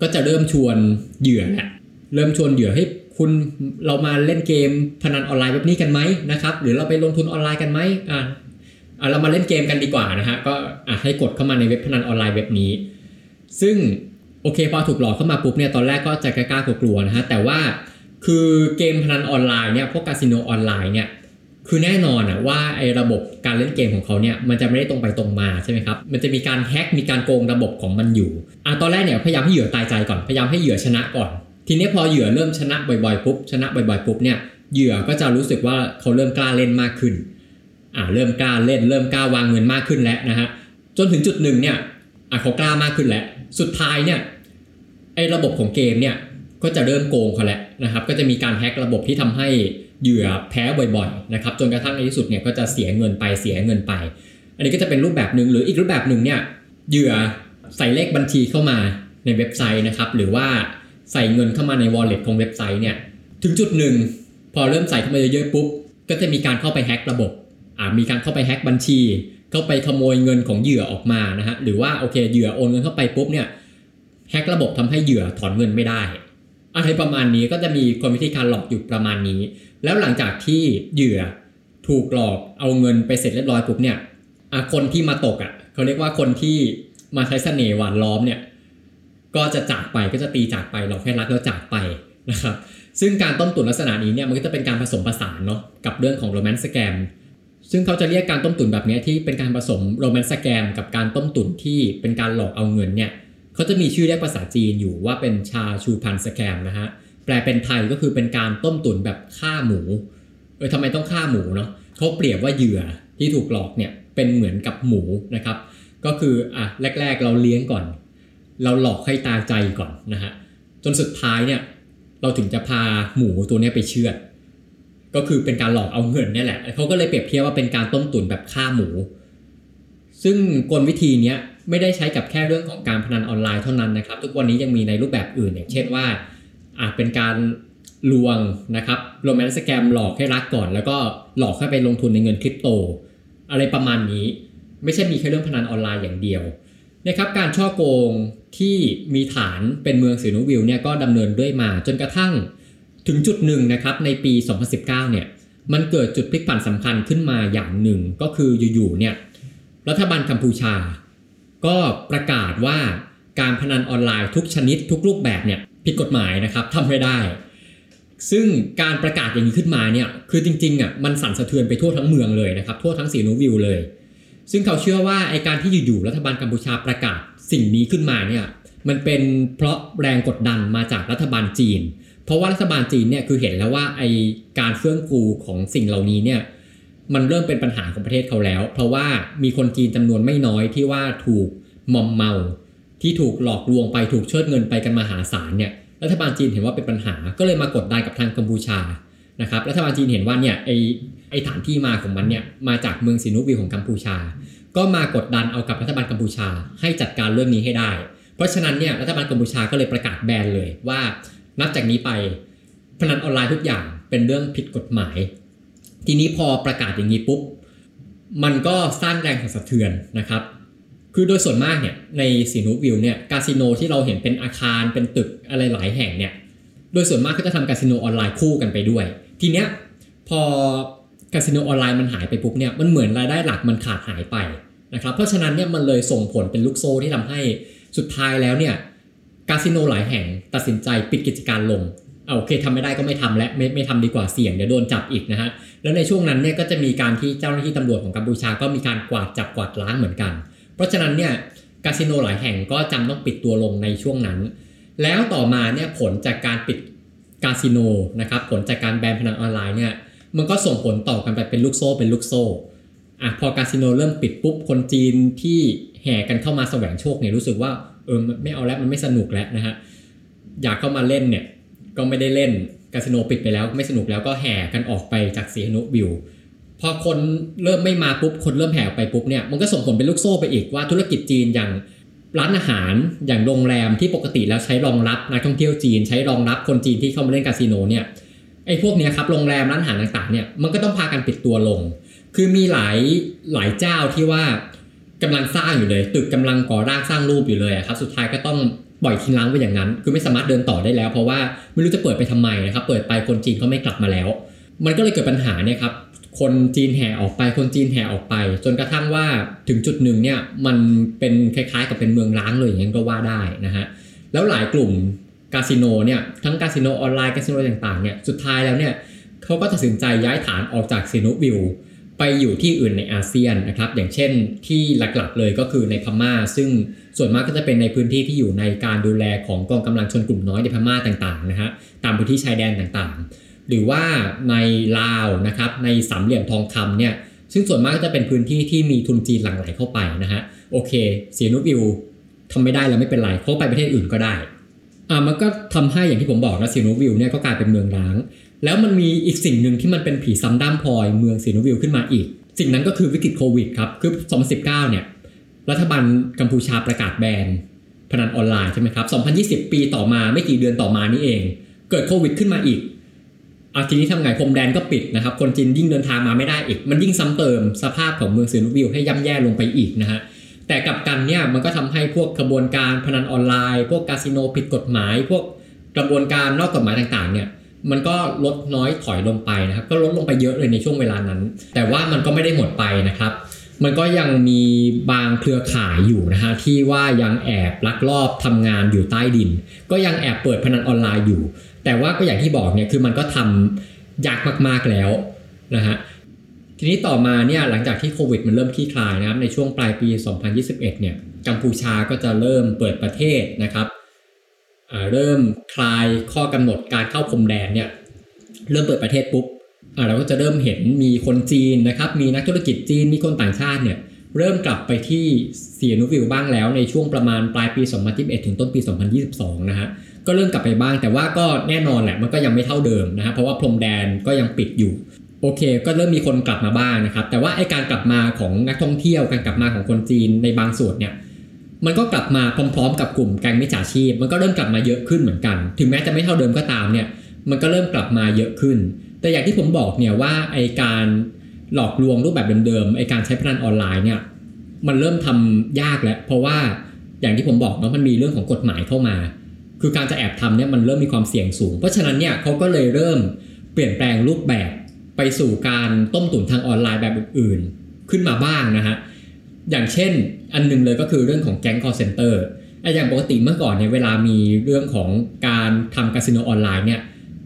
[0.00, 0.76] ก็จะเริ่มชวน
[1.22, 1.68] เหยื่อแหละ
[2.14, 2.84] เริ่มชวนเหยื่อให้
[3.16, 3.30] คุณ
[3.86, 4.70] เรามาเล่นเกม
[5.02, 6.00] พนันออนไลน์แบบนี้กันไหม
[6.32, 8.20] นะครับ หรือเราไปลงทุนออนไลน์กันไหมอะ
[9.00, 10.54] อะเรามาเล่นเกมกันดีกว่านะฮะก็
[10.88, 12.70] อะให้กดเข้ามาในเว็บพนันออนไลน์เว็บนี้
[13.60, 13.76] ซึ่ง
[14.42, 17.58] โอเคพอถูกหลอกเข้ามาปุ๊บเนี่ยตอนแรกก็จะกล้ากลัวๆนะฮะแต่ว่า
[18.26, 18.46] คือ
[18.78, 21.08] เกมพนันออนไลน์เนี่ยพวกคาสิโนออนไลน์เนี่ย
[21.68, 28.30] คือแน่นอนอะว่าไอ้ระบบการเล่นเกมของเขาเนี่ยมันจะไม่ได้ตรงไปตรงมาใช่ไหมครับ มันจะมีการแฮ็กมีการโกงระบบของมันอยู่
[28.66, 31.30] อะตอนแรกเนี่ยพยายามให้เหยื่อตายใจก่อนพยายามให้เหยื่อชนะก่อน
[31.68, 34.38] ทีนี้พอเหยื่อเริ่มชนะบ่อยๆปุ๊บชนะบ่อยๆปุ๊บเนี่ย
[34.74, 37.14] เหยื่อก็จะรู้สึกว่าเขาเริ่มกล้าเล่นมากขึ้น
[37.96, 40.48] อ่าเริ่มกล้าเล่น เริ่มกล้าวางเงินมากขึ้นแล้วนะฮะ
[40.98, 41.76] จนถึงจุดหนึ่งเนี่ย
[42.30, 43.24] อะเขากล้ามากขึ้นแล้ว
[43.60, 44.18] สุดท้ายเนี่ย
[45.14, 46.14] ไอ้ระบบของเกมเนี่ย
[46.62, 49.48] ก็จะเริ่มโกงเขาแล้วนะครับ ก็จะมีการแฮกระบบที่ทำให้
[50.02, 50.64] เหยื่อแพ้
[50.96, 53.92] บ่อยๆนะครับจนกระทั่งในที่สุดเนี่ยก็จะเสียเงินไปเสียเงินไป
[54.56, 56.40] อันนี้ก็จะเป็นรูปแบบหนึ่งหรืออีกรูปแบบหนึ่งเนี่ย
[56.90, 57.12] เหยื่อ
[57.76, 58.78] ใส่เลขบัญชีเข้ามา
[59.24, 60.46] ในเว็บไซต์นะครับ หรือว่า
[61.12, 62.96] ใส่เงินเข้ามาใน wallet ของเว็บไซต์เนี่ย
[63.42, 63.94] ถึงจุดหนึ่ง
[64.54, 65.66] พอเริ่มใส่เข้ามาเยอะๆปุ๊บ
[66.08, 67.30] ก็จะมีการเข้าไปแฮ็กระบบ
[67.78, 69.00] อ่ามีการเข้าไปแฮ็กบัญชี
[69.50, 73.46] เข้าไปขโมยเงินของเหยื่อออกมานะฮะหรือว่าโอเคเหยื่อโอนเงินเข้าไปปุ๊บเนี่ย
[74.30, 76.02] แฮ็กระบบทำให้เหยื่อถอนเงินไม่ได้
[76.76, 79.40] อะไรประมาณนี้ก็จะมีคนวิธีการหลอกอยู่ประมาณนี้
[79.84, 80.62] แล้วหลังจากที่
[80.94, 81.20] เหยื่อ
[81.88, 83.96] ถูกหลอกเอาเงินไปเสร็จเรียบร้อยปุ๊บเนี่ย
[84.72, 86.56] คนที่มาตกอะเขาเรียกว่าคนที่
[87.16, 88.38] มาใช้เสน่ห์หวานล้อมเนี่ย
[89.36, 91.76] ก็จะจากไปก็จะตีจากไปเราแค่รักแล้วจากไป
[92.30, 92.54] นะครับ
[93.00, 96.94] ซึ่งการต้มตุ๋นลักษณะนี้เนี่ยมันก็จะเป็นการผสมผสานเนาะกับเรื่องของโรแมนต์สแกม
[97.70, 103.10] ซึ่งเขาจะเรียกการต้มตุ๋นแบบนี้ที่เป็นการผสมโรแมนต์สแกมกับการต้มตุ๋นที่เป็นการหลอกเอาเงินเนี่ย
[103.54, 106.86] เขาจะมีชื่อเรียกภาษาจีนอยู่ว่าเป็นชาชูพันสแกมนะฮะ
[107.24, 109.80] แปลเป็นไทยก็คือเป็นการต้มตุ๋นแบบฆ่าหมู
[110.58, 112.80] เออทำไมต้องฆ่าหมูเนาะเขาเปรียบว่าเหยื่อ
[113.18, 115.02] ที่ถูกหลอกเนี่ยเป็นเหมือนกับหมู
[115.34, 115.56] นะครับ
[116.04, 116.64] ก็คืออะ
[117.00, 117.84] แรก ๆ เราเลี้ยงก่อน
[118.62, 120.32] เราหลอกให้ตาใจก่อนนะฮะ
[120.84, 121.60] จนสุดท้ายเนี่ย
[122.22, 122.82] เราถึงจะพา
[123.16, 124.16] หมูตัวนี้ไปเชือด
[125.14, 128.88] ก็คือเป็นการหลอกเอาเงินนี่แหละเขาก็เลยเปรียบเทียบว่าเป็นการต้มตุ๋นแบบฆ่าหมู
[130.22, 130.36] ซึ่ง
[130.70, 131.34] กลวิธีนี้
[131.70, 136.06] ไม่ได้ใช้กับแค่เรื่องของการพนันออนไลน์เท่านั้นนะครับ ทุกวันนี้ยังมีในรูปแบบอื่นอย่างเช่นว่า
[136.80, 137.36] อาจเป็นการ
[138.12, 138.38] ลวง
[138.76, 140.96] นะครับโรแมนต์สแกมหลอกให้รักก่อน แล้วก็
[141.38, 142.68] หลอกให้ไปลงทุนในเงินคริปโต
[143.50, 144.24] อะไรประมาณนี้
[144.84, 146.42] ไม่ใช่มีแค่เรื่องพนันออนไลน์อย่างเดียว
[147.08, 148.10] นะครับการช่อโกง
[148.58, 148.76] ที่
[149.14, 152.32] มีฐานเป็นเมืองสีนูวิลเนี่ยก็ดำเนินด้วยมาจนกระทั่ง
[153.06, 154.32] ถึงจุดหนึ่งนะครับในปี
[154.72, 155.26] 2019 เนี่ย
[155.72, 159.14] มันเกิดจุดพลิกผันสำคัญขึ้นมาอย่างหนึ่งก็คืออยู่ๆเนี่ย
[159.88, 160.74] รัฐบาลกัมพูชา
[161.66, 161.76] ก็
[162.10, 162.78] ประกาศว่า
[163.40, 167.18] การพนันออนไลน์ทุกชนิดทุกรูปแบบเนี่ยผิดกฎหมายนะครับทำไม่ได้
[168.30, 168.46] ซึ่ง
[168.82, 173.80] การประกาศอย่างนี้ขึ้นมาเนี่ยคือจริงๆอะมันสั่นสะเทือนไปทั่วทั้งเมืองเลยนะครับทั่วทั้งสีนูวิลเลย
[174.50, 177.20] ซึ่งเขาเชื่อว่าไอการที่อยู่ๆรัฐบาลกัมพูชาประกาศ
[177.52, 178.44] สิ่งนี้ขึ้นมาเนี่ย
[178.88, 179.22] มันเป็น
[179.56, 181.80] เพราะแรงกดดันมาจากรัฐบาลจีน
[182.24, 184.02] เพราะว่ารัฐบาลจีนเนี่ยคือเห็นแล้วว่าไอ
[184.60, 186.40] การเฟื่องฟูของสิ่งเหล่านี้เนี่ย
[187.14, 189.06] มันเริ่มเป็นปัญหาของประเทศเขาแล้ว เพราะว่า
[189.42, 191.48] มีคนจีนจำนวนไม่น้อยที่ว่าถูก
[191.94, 192.32] มอมเมา
[193.02, 198.78] ที่ถูกหลอกลวงไปถูกเชิดเงินไปกันมหาศาลเนี่ยรัฐบาลจีนเห็นว่าเป็นปัญหาก็เลยมากดดันกับทางกัมพูชา
[199.42, 200.70] นะครับรัฐบาลจีนเห็นว่าเนี่ยไอ
[201.30, 204.16] ไอฐานที่มาของมันเนี่ยมาจากเมืองซินุวิวของกัมพูชา
[204.76, 206.48] ก็มากดดันเอากับรัฐบาลกัมพูชา
[206.80, 207.90] ให้จัดการเรื่องนี้ให้ได้
[208.36, 211.00] เพราะฉะนั้นเนี่ยรัฐบาลกัมพูชาก็เลยประกาศแบนเลยว่า
[211.60, 212.10] นับจากนี้ไป
[213.00, 215.16] พนันออนไลน์ทุกอย่างเป็นเรื่องผิดกฎหมาย
[216.06, 217.40] ทีนี้พอประกาศอย่างนี้ปุ๊บ
[218.44, 220.42] มันก็สร้างแรงสั่นสะเทือนนะครับ
[221.14, 222.22] คือโดยส่วนมากเนี่ยใน
[222.52, 226.32] สีหนุวิลล์เนี่ยคาสิโนที่เราเห็นเป็นอาคารเป็นตึกอะไรหลายแห่งเนี่ย
[226.92, 229.04] โดยส่วนมากก็จะทำคาสิโนออนไลน์คู่กันไปด้วย
[229.40, 229.66] ทีเนี้ย
[230.28, 230.40] พอ
[231.34, 234.36] คาสิโนออนไลน์มันหายไปปุ๊บเนี่ยมันเหมือนรายได้หลักมันขาดหายไป
[234.94, 237.40] นะครับเพราะฉะนั้นเนี่ยมันเลยส่งผลเป็นลูกโซ่ที่ทำให้
[237.96, 238.74] สุดท้ายแล้วเนี่ย
[239.48, 240.24] คาสิโนหลายแห่ง
[240.54, 241.82] ตัดสินใจปิดกิจการลง
[242.26, 245.48] เอาโอเคทำไม่ได้ก็ไม่ทำและไม่ไม่ทำดีกว่าเสี่ยงเดี๋ยวโดนจับอีกนะฮะ
[245.82, 250.32] แล้วในช่วงนั้นเนี่ยก็จะมีการที่เจ้าหน้าที่ตำรวจของกัมพูชาก็มีการกวาดจับกวาดล้างเหมือนกัน
[250.74, 251.32] เพราะฉะนั้นเนี่ย
[251.84, 254.38] คาสิโนหลายแห่งก็จำต้องปิดตัวลงในช่วงนั้น
[255.02, 256.78] แล้วต่อมาเนี่ยผลจากการปิด
[257.44, 257.78] คาสิโน
[258.20, 259.92] นะครับผลจากการแบนพนันออนไลน์เนี่ย
[260.36, 262.42] มันก็ส่งผลต่อกันไปเป็นลูกโซ่เป็นลูกโซ่
[263.22, 265.58] อะพอคาสิโนเริ่มปิดปุ๊บคนจีนที่
[266.02, 267.70] แห่กันเข้ามาแสวงโชคเนี่ยรู้สึกว่า
[268.06, 269.74] เออไม่เอาแล้วมันไม่สนุกแล้วนะฮะ
[270.62, 271.44] อยากเข้ามาเล่นเนี่ย
[271.96, 272.52] ก็ไม่ได้เล่น
[272.94, 276.10] คาสิโนปิดไปแล้วไม่สนุกแล้วก็แห่กันออกไปจากสีนุวิว
[276.80, 277.18] พอคน
[277.64, 281.70] เริ่มไม่มาปุ๊บคนเริ่มแห่ไปปุ๊บเนี่ยมันก็ส่งผลเป็นลูกโซ่ไปอีกว่าธุรกิจจีนอย่าง
[282.38, 282.92] ร้านอาหาร
[283.26, 288.04] อย่างโรงแรมที่ปกติแล้วใช้รองรับนักท่องเที่ยวจีน ใช้รองรับคนจีนที่เข้ามาเล่นคาสิโนเนี่ย
[288.66, 291.80] ไอ้พวกเนี้ยครับโรงแรมร้านอาหารต่างๆเนี่ยมันก็ต้องพากันปิดตัวลง
[292.36, 292.98] คือมีหลาย
[293.52, 294.42] หลายเจ้าที่ว่า
[295.22, 298.58] กำลังสร้างอยู่เลย ตึกกำลังก่อร่างสร้างรูปอยู่เลยครับสุดท้ายก็ต้อง
[299.04, 301.38] ปล่อยทิ้งร้างไว้อย่างนั้น คือไม่สามารถเดินต่อได้แล้ว เพราะว่า
[301.72, 304.28] ไม่รู้จะเปิดไปทำไมนะครับเปิดไปคนจีนก็ไม่กลับมาแล้ว
[304.84, 305.92] มันก็เลยเกิดปัญหาเนี่ยครับ
[306.40, 309.26] คนจีนแห่ออกไป คนจีนแห่ออกไป จนกระทั่งว่า
[309.68, 310.76] ถึงจุดหนึ่งเนี่ยมัน
[311.18, 313.84] เป็นคล้ายๆ กับเป็นเมืองร้างเลยอย่างนั้นก็ว่าได้นะฮะ
[314.32, 314.90] แล้วหลายกลุ่ม
[315.54, 318.92] คาสิโนเนี่ยทั้งคาสิโนออนไลน์คาสิโนต่างๆเนี่ยสุดท้ายแล้วเนี่ย
[319.44, 321.58] เขาก็ตัดสินใจย้ายฐานออกจากซีนุวิว
[322.18, 324.30] ไปอยู่ที่อื่นในอาเซียนนะครับอย่างเช่น
[324.66, 326.68] ที่หลักๆเลยก็คือในพม่า ซึ่ง
[327.18, 331.70] ส่วนมากก็จะเป็นในพื้นที่ที่อยู่ในการดูแลของกองกำลังชนกลุ่มน้อยในพม่าต่างๆนะฮะ
[332.04, 334.02] ตามพื้นที่ชายแดนต่างๆ หรือว่า
[334.50, 334.54] ใน
[334.98, 337.14] ลาวนะครับในสามเหลี่ยมทองคำเนี่ย
[337.52, 340.40] ซึ่งส่วนมากก็จะเป็นพื้นที่ที่มีทุนจีนหลั่งไหลเข้าไปนะฮะ
[340.72, 340.92] โอเค
[341.34, 341.80] เสียนุวิว
[342.52, 344.34] ทำไม่ได้แล้วไม่เป็นไรเขาไปประเทศอื่นก็ได้
[345.10, 348.16] อ่ามันก็ทำให้อย่างที่ผมบอกนะเสียนุวิวเนี่ยก็กลายเป็นเมืองร้าง
[348.64, 352.26] แล้วมันมีอีกสิ่งหนึ่งที่มันเป็นผีซ้ำด้ามพลอยเมืองเสียนุวิวขึ้นมาอีก
[352.58, 354.10] สิ่งนั้นก็คือวิกฤตโควิดครับคือ
[354.50, 355.04] 2019 เนี่ย
[355.70, 356.02] รัฐบาล
[356.40, 357.46] กัมพูชาประกาศแบน
[358.10, 359.06] พนันออนไลน์ใช่ไหมครับ
[359.64, 361.42] 2020 ปีต่อมาไม่กี่เดือนต่อมานี่เอง
[361.90, 362.80] เกิดโควิดขึ้นมาอีก
[363.74, 370.20] อาทีนี้ทำไงพรมแดนก็ปิดนะครับ คนจีนยิ่งเดินทางมาไม่ได้อีก มันยิ่งซ้ำเติมสภาพของเมืองเซนูวิวให้ย่ำแย่ลงไปอีกนะฮะ
[370.68, 375.42] แต่กับกันเนี่ยมันก็ทำให้พวกกระบวนการพนันออนไลน์ พวกคาสิโนผิดกฎหมาย พวก
[375.96, 377.48] กระบวนการนอกกฎหมายต่างๆเนี่ย
[377.90, 381.40] มันก็ลดน้อยถอยลงไปนะครับ ก็ลดลงไปเยอะเลยในช่วงเวลานั้น
[381.74, 383.32] แต่ว่ามันก็ไม่ได้หมดไปนะครับ
[383.84, 384.62] มันก็ยังมี
[385.10, 389.50] บางเครือข่ายอยู่นะฮะที่ว่ายังแอบลักลอบทำงานอยู่ใต้ดิน
[389.90, 391.42] ก็ยังแอบเปิดพนันออนไลน์อยู่
[391.88, 395.10] แต่ว่าก็อย่างที่บอกเนี่ยคือมันก็ทำยากมากๆแล้ว
[395.76, 395.96] นะฮะ
[396.78, 400.08] ทีนี้ต่อมาเนี่ยหลังจากที่โควิดมันเริ่มคลี่คลายนะครับในช่วงปลายปี
[400.54, 401.14] 2021 เนี่ย
[401.48, 403.86] กัมพูชาก็จะเริ่มเปิดประเทศนะครับ
[405.12, 405.40] เริ่ม
[405.74, 407.88] คลายข้อกำหนดการเข้าพรมแดนเนี่ย
[408.70, 409.46] เริ่มเปิดประเทศปุ๊บ
[410.06, 413.98] เราก็จะเริ่มเห็นมีคนจีนนะครับมีนักธุรกิจจีนมีคนต่างชาติเนี่ย
[414.36, 415.26] เริ่มกลับไปที่
[415.74, 417.82] เซียนูวิวบ้างแล้วในช่วงประมาณปลายปี
[418.14, 418.80] 2021 ถึงต้นปี
[419.24, 419.88] 2022 นะฮะ
[420.28, 424.92] ก็เริ่มกลับไปบ้าง แต่ว่าก็แน่นอนแหละมันก็ยังไม่เท่าเดิมนะฮะเพราะว่าพรมแดนก็ยังปิดอยู่
[425.42, 431.12] โอเค ก็เริ่มมีคนกลับมาบ้างนะครับ แต่ว่าไอการกลับมาของนักท่องเที่ยวการกลับมาของคนจีนในบางส่วนเนี่ย
[431.86, 437.06] มันก็กลับมาพร้อมๆ กับกลุ่มแก๊งมิจฉาชีพ มันก็เริ่มกลับมาเยอะขึ้นเหมือนกัน ถึงแม้จะไม่เท่าเดิมก็ตามเนี่ย
[437.50, 438.78] มันก็เริ่มกลับมาเยอะขึ้น
[439.20, 441.06] แต่อย่างที่ผมบอกเนี่ยว่าไอการ
[441.74, 444.20] หลอกลวงรูปแบบเดิมๆไอการใช้พนันออนไลน์เนี่ย
[444.86, 446.56] มันเริ่มทำยากแล้วเพราะว่า
[447.20, 449.16] อย่างที่ผมบอกเนาะมันมีเรื่องของกฎหมายเข้ามา
[449.80, 453.18] คือการจะแอบทำเนี่ยมันเริ่มมีความเสี่ยงสูง เพราะฉะนั้นเนี่ยเขาก็เลยเริ่ม
[453.74, 454.70] เปลี่ยนแปลงรูปแบบ
[455.16, 458.96] ไปสู่การต้มตุ๋นทางออนไลน์แบบอื่นๆ ขึ้นมาบ้างนะฮะ
[459.70, 460.12] อย่างเช่น
[460.54, 462.34] อันหนึงเลยก็คือเรื่องของแก๊ง call center
[462.82, 465.08] ไอ้อย่างปกติเมื่อก่อนเนี่ยเวลามีเรื่องของ
[465.48, 467.00] การทำคาสิโนออนไลน์เนี่ย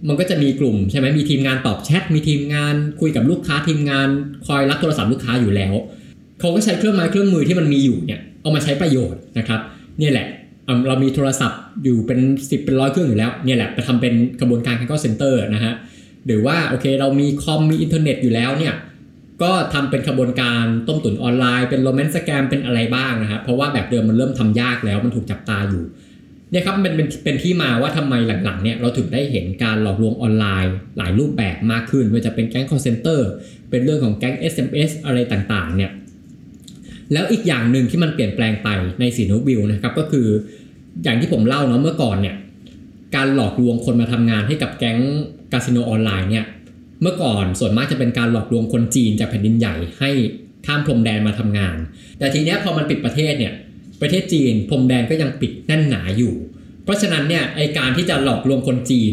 [0.08, 4.08] มันก็จะมีกลุ่มใช่ไหมมีทีมงานตอบแชท มีทีมงานคุยกับลูกค้าทีมงาน
[4.46, 5.74] คอยรับโทรศัพท์ลูกค้าอยู่แล้ว
[6.40, 9.60] เขาก็ใช้เครื่องไม้เครื่องมือที่มันมีอยู่เนี่ยเอามาใช้ประโยชน์นะครับ
[9.98, 10.26] เนี่ยแหละ
[10.88, 15.74] เรามีโทรศัพท์อยู่เป็น 10 เป็นร้อยเครื่องอยู่แล้วเนี่ยแหละไปทำเป็นกระบวนการ call center นะฮะ
[16.26, 18.74] หรือว่าโอเคเรามีคอมมีอินเทอร์เน็ตอยู่แล้วเนี่ย
[19.42, 25.84] ก็ทำเป็นกระบวนการต้มตุ๋นออนไลน์เป็นโรแมนต์สแกมเป็นอะไรบ้างนะครับเพราะว่าแบบเดิมมันเริ่มทำยากแล้วมันถูกจับตาอยู่
[26.50, 33.20] เนี่ยครับมันเป็นเป็นที่มาว่าทำไมหลังๆเนี่ยเราถึงได้เห็นการหลอกลวงออนไลน์ หลายรูปแบบมากขึ้นไม่ว่าจะเป็นแก๊ง call center
[33.70, 35.90] เป็นเรื่องของแก๊ง SMS อะไรต่างๆเนี่ย
[37.12, 38.68] แล้วอีกอย่างหนึ่งที่มันเปลี่ยนแปลงไป
[39.00, 40.26] ในสีนูบิลนะครับก็คือ
[41.02, 42.36] อย่างที่ผมเล่าเนาะเมื่อก่อนเนี่ย
[43.16, 44.98] การหลอกลวงคนมาทำงานให้กับแก๊ง
[45.52, 46.44] คาสิโนออนไลน์เนี่ย
[47.02, 50.10] เมื่อก่อนส่วนมากจะเป็นการหลอกลวงคนจีนจากแผ่นดินใหญ่ให้
[50.66, 51.76] ข้ามพรมแดนมาทำงาน
[52.18, 53.52] แต่ทีเนี้ยพอมันปิดประเทศเนี่ย
[54.00, 56.34] ประเทศจีนพรมแดนก็ยังปิดแน่นหนาอยู่
[56.84, 59.12] เพราะฉะนั้นเนี่ยไอการที่จะหลอกลวงคนจีน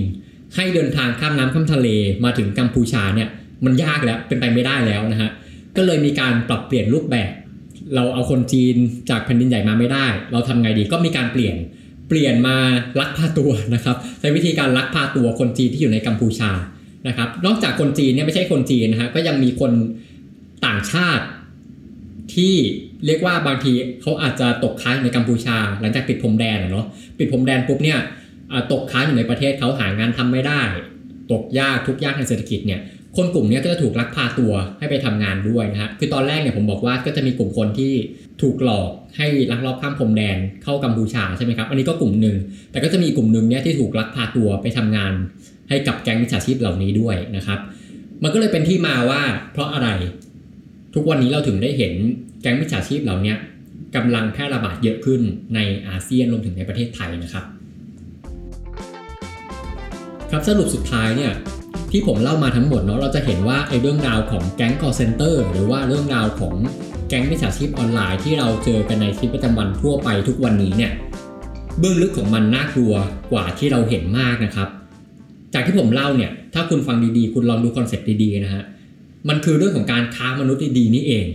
[0.56, 1.88] ให้เดินทางข้ามน้ำข้ามทะเล
[2.24, 3.30] มาถึงกัมพูชาเนี่ย
[3.66, 5.30] มันยากแล้วเป็นไปไม่ได้แล้วนะฮะ
[5.76, 7.32] ก็เลยมีการปรับเปลี่ยนรูปแบบ
[7.95, 8.75] เราเอาคนจีน
[9.09, 11.55] จากแผ่นดินใหญ่มาไม่ได้ เราทำไงดีก็มีการเปลี่ยน
[12.09, 12.55] เปลี่ยนมา
[12.99, 16.51] ลักพาตัวนะครับใช้วิธีการลักพาตัวคนจีนที่อยู่ในกัมพูชา
[17.07, 19.71] นะครับ นอกจากคนจีนเนี่ยไม่ใช่คนจีนนะฮะก็ยังมีคน
[20.65, 21.25] ต่างชาติ
[22.35, 22.53] ที่
[23.05, 23.71] เรียกว่าบางที
[24.01, 26.85] เขาอาจจะตกค้างอยู่ในกัมพูชา หลังจากปิดพรมแดนเนาะ
[27.17, 27.99] ปิดพรมแดนปุ๊บเนี่ย
[28.71, 30.61] ตกค้างอยู่ในประเทศเขาหางานทำไม่ได้
[31.31, 32.79] ตกยากทุกยากทางเศรษฐกิจเนี่ย
[33.18, 37.93] คนกลุ่มนี้ก็จะถูกลักพาตัวให้ไปทำงานด้วยนะฮะคือตอนแรกเนี่ยผมบอกว่าก็จะมีกลุ่มคนที่
[38.41, 42.36] ถูกหลอกให้ลักลอบข้ามพรมแดนเข้ากัมพูชาใช่ไหมครับ อันนี้ก็กลุ่มหนึ่ง
[42.72, 45.14] แต่ก็จะมีกลุ่มหนึ่งเนี่ยที่ถูกลักพาตัวไปทำงาน
[45.70, 47.60] ให้กับแก๊งมิจฉาชีพเหล่านี้ด้วยนะครับ
[48.24, 49.89] มันก็เลยเป็นที่มาว่าเพราะอะไร
[50.95, 51.93] ทุกวันนี้เราถึงได้เห็น
[52.41, 53.34] แก๊งมิจฉาชีพเหล่านี้
[53.95, 55.22] กำลังแพร่ระบาดเยอะขึ้น
[55.55, 57.45] ในอาเซียนรวมถึงในประเทศไทยนะครับ
[60.32, 61.32] ครับสรุปสุดท้ายเนี่ย
[61.91, 66.55] ที่ผมเล่ามาทั้งหมดเนาะเราจะเห็นว่าไอ้เรื่องราวของแก๊ง call center หรือว่าเรื่องราวของ
[67.09, 70.91] แก๊งมิจฉาชีพออนไลน์ที่เราเจอกันในชีวิตประจำวันทั่วไปทุกวันนี้เนี่ย
[71.79, 72.93] เบื้องลึกของมันน่ากลัว
[73.31, 74.69] กว่าที่เราเห็นมากนะครับ
[75.53, 78.63] จากที่ผมเล่าเนี่ยถ้าคุณฟังดีๆ คุณลองดูคอนเซ็ปต์ดีๆนะฮะ
[79.29, 81.25] มันคือเรื่องของการค้ามนุษย์ดีๆนี่เอง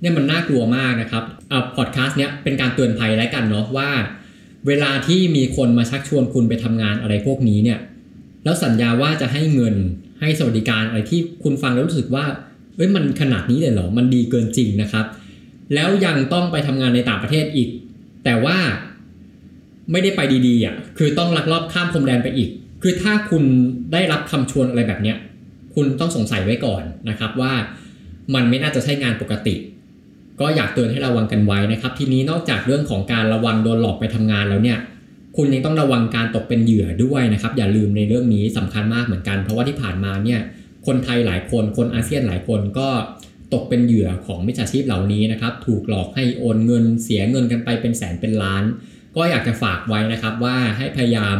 [0.00, 3.90] เนี่ยมันน่ากลัวมากนะครับอ่าพอดแคสต์เนี้ยเป็นการเตือนภัยแล้วกันเนาะว่า
[4.66, 7.78] เวลาที่มีคนมาชักชวนคุณไปทำงานอะไรพวกนี้เนี่ย
[8.48, 9.74] แล้วสัญญาว่าจะให้เงิน
[10.20, 12.24] ให้สวัสดิการอะไรที่คุณฟังแล้วรู้สึกว่า
[12.76, 15.06] เอ้ยมันขนาดนี้เลยเหรอมันดีเกินจริงนะครับ
[15.74, 17.68] แล้วยังต้องไปทำงานในต่างประเทศอีก
[18.24, 18.58] แต่ว่า
[19.90, 22.50] ไม่ได้ไปดีๆอะคือต้องลักลอบข้ามพรมแดนไปอีก
[22.82, 23.42] คือถ้าคุณ
[23.92, 25.16] ได้รับคำชวนอะไรแบบเนี้ย
[25.74, 27.52] คุณต้องสงสัยไว้ก่อนนะครับว่า
[28.34, 29.54] มันไม่น่าจะใช่งานปกติ
[30.40, 34.78] ก็อยากเตือนให้ระวังกันไว้นะครับ ทีนี้นอกจากเรื่องของการระวังโดนหลอกไปทำงานแล้วเนี่ย
[35.40, 40.40] คุณยังต้องระวังการตกเป็นเหยื่อด้วยนะครับ อย่าลืมในเรื่องนี้สำคัญมากเหมือนกัน เพราะว่าที่ผ่านมาเนี่ย
[40.86, 42.88] คนไทยหลายคนคนอาเซียนหลายคนก็
[43.54, 48.64] ตกเป็นเหยื่อของมิจฉาชีพเหล่านี้นะครับ ถูกหลอกให้โอนเงินเสียเงินกันไปเป็นแสนเป็นล้าน
[49.16, 51.36] ก็อยากจะฝากไว้นะครับว่าให้พยายาม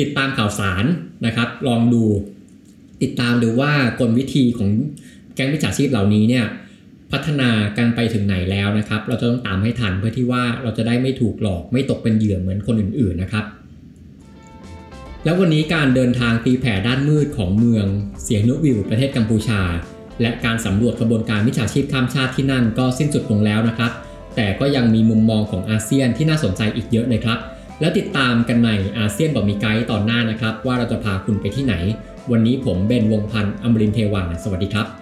[0.00, 0.84] ติดตามข่าวสาร
[1.26, 2.04] นะครับ ลองดู
[3.02, 4.70] ติดตามดูว่ากลวิธีของ
[5.34, 6.44] แก๊งมิจฉาชีพเหล่านี้เนี่ย
[7.12, 13.44] พัฒนากันไปถึงไหนแล้วนะครับ เราจะต้องตามให้ทันเพื่อที่ว่าเราจะได้ไม่ถูกหลอกไม่ตกเป็นเหยื่อเหมือนคนอื่นๆนะครับ
[15.24, 17.86] แล้ววันนี้การเดินทางตีแผ่ด้านมืดของเมือง
[18.22, 19.60] เสียงนุวิวประเทศกัมพูชา
[20.20, 23.92] และการสำรวจกระบวนการมิจฉาชีพข้ามชาติที่นั่นก็สิ้นสุดลงแล้วนะครับ
[24.36, 27.38] แต่ก็ยังมีมุมมองของอาเซียนที่น่าสนใจอีกเยอะเลยครับ
[27.80, 31.74] แล้วติดตามกันในอาเซียนบอกมีไกด์ตอนหน้านะครับ ว่าเราจะพาคุณไปที่ไหน
[32.30, 35.01] วันนี้ผมเบนวงพันธ์อมรินเทวัน สวัสดีครับ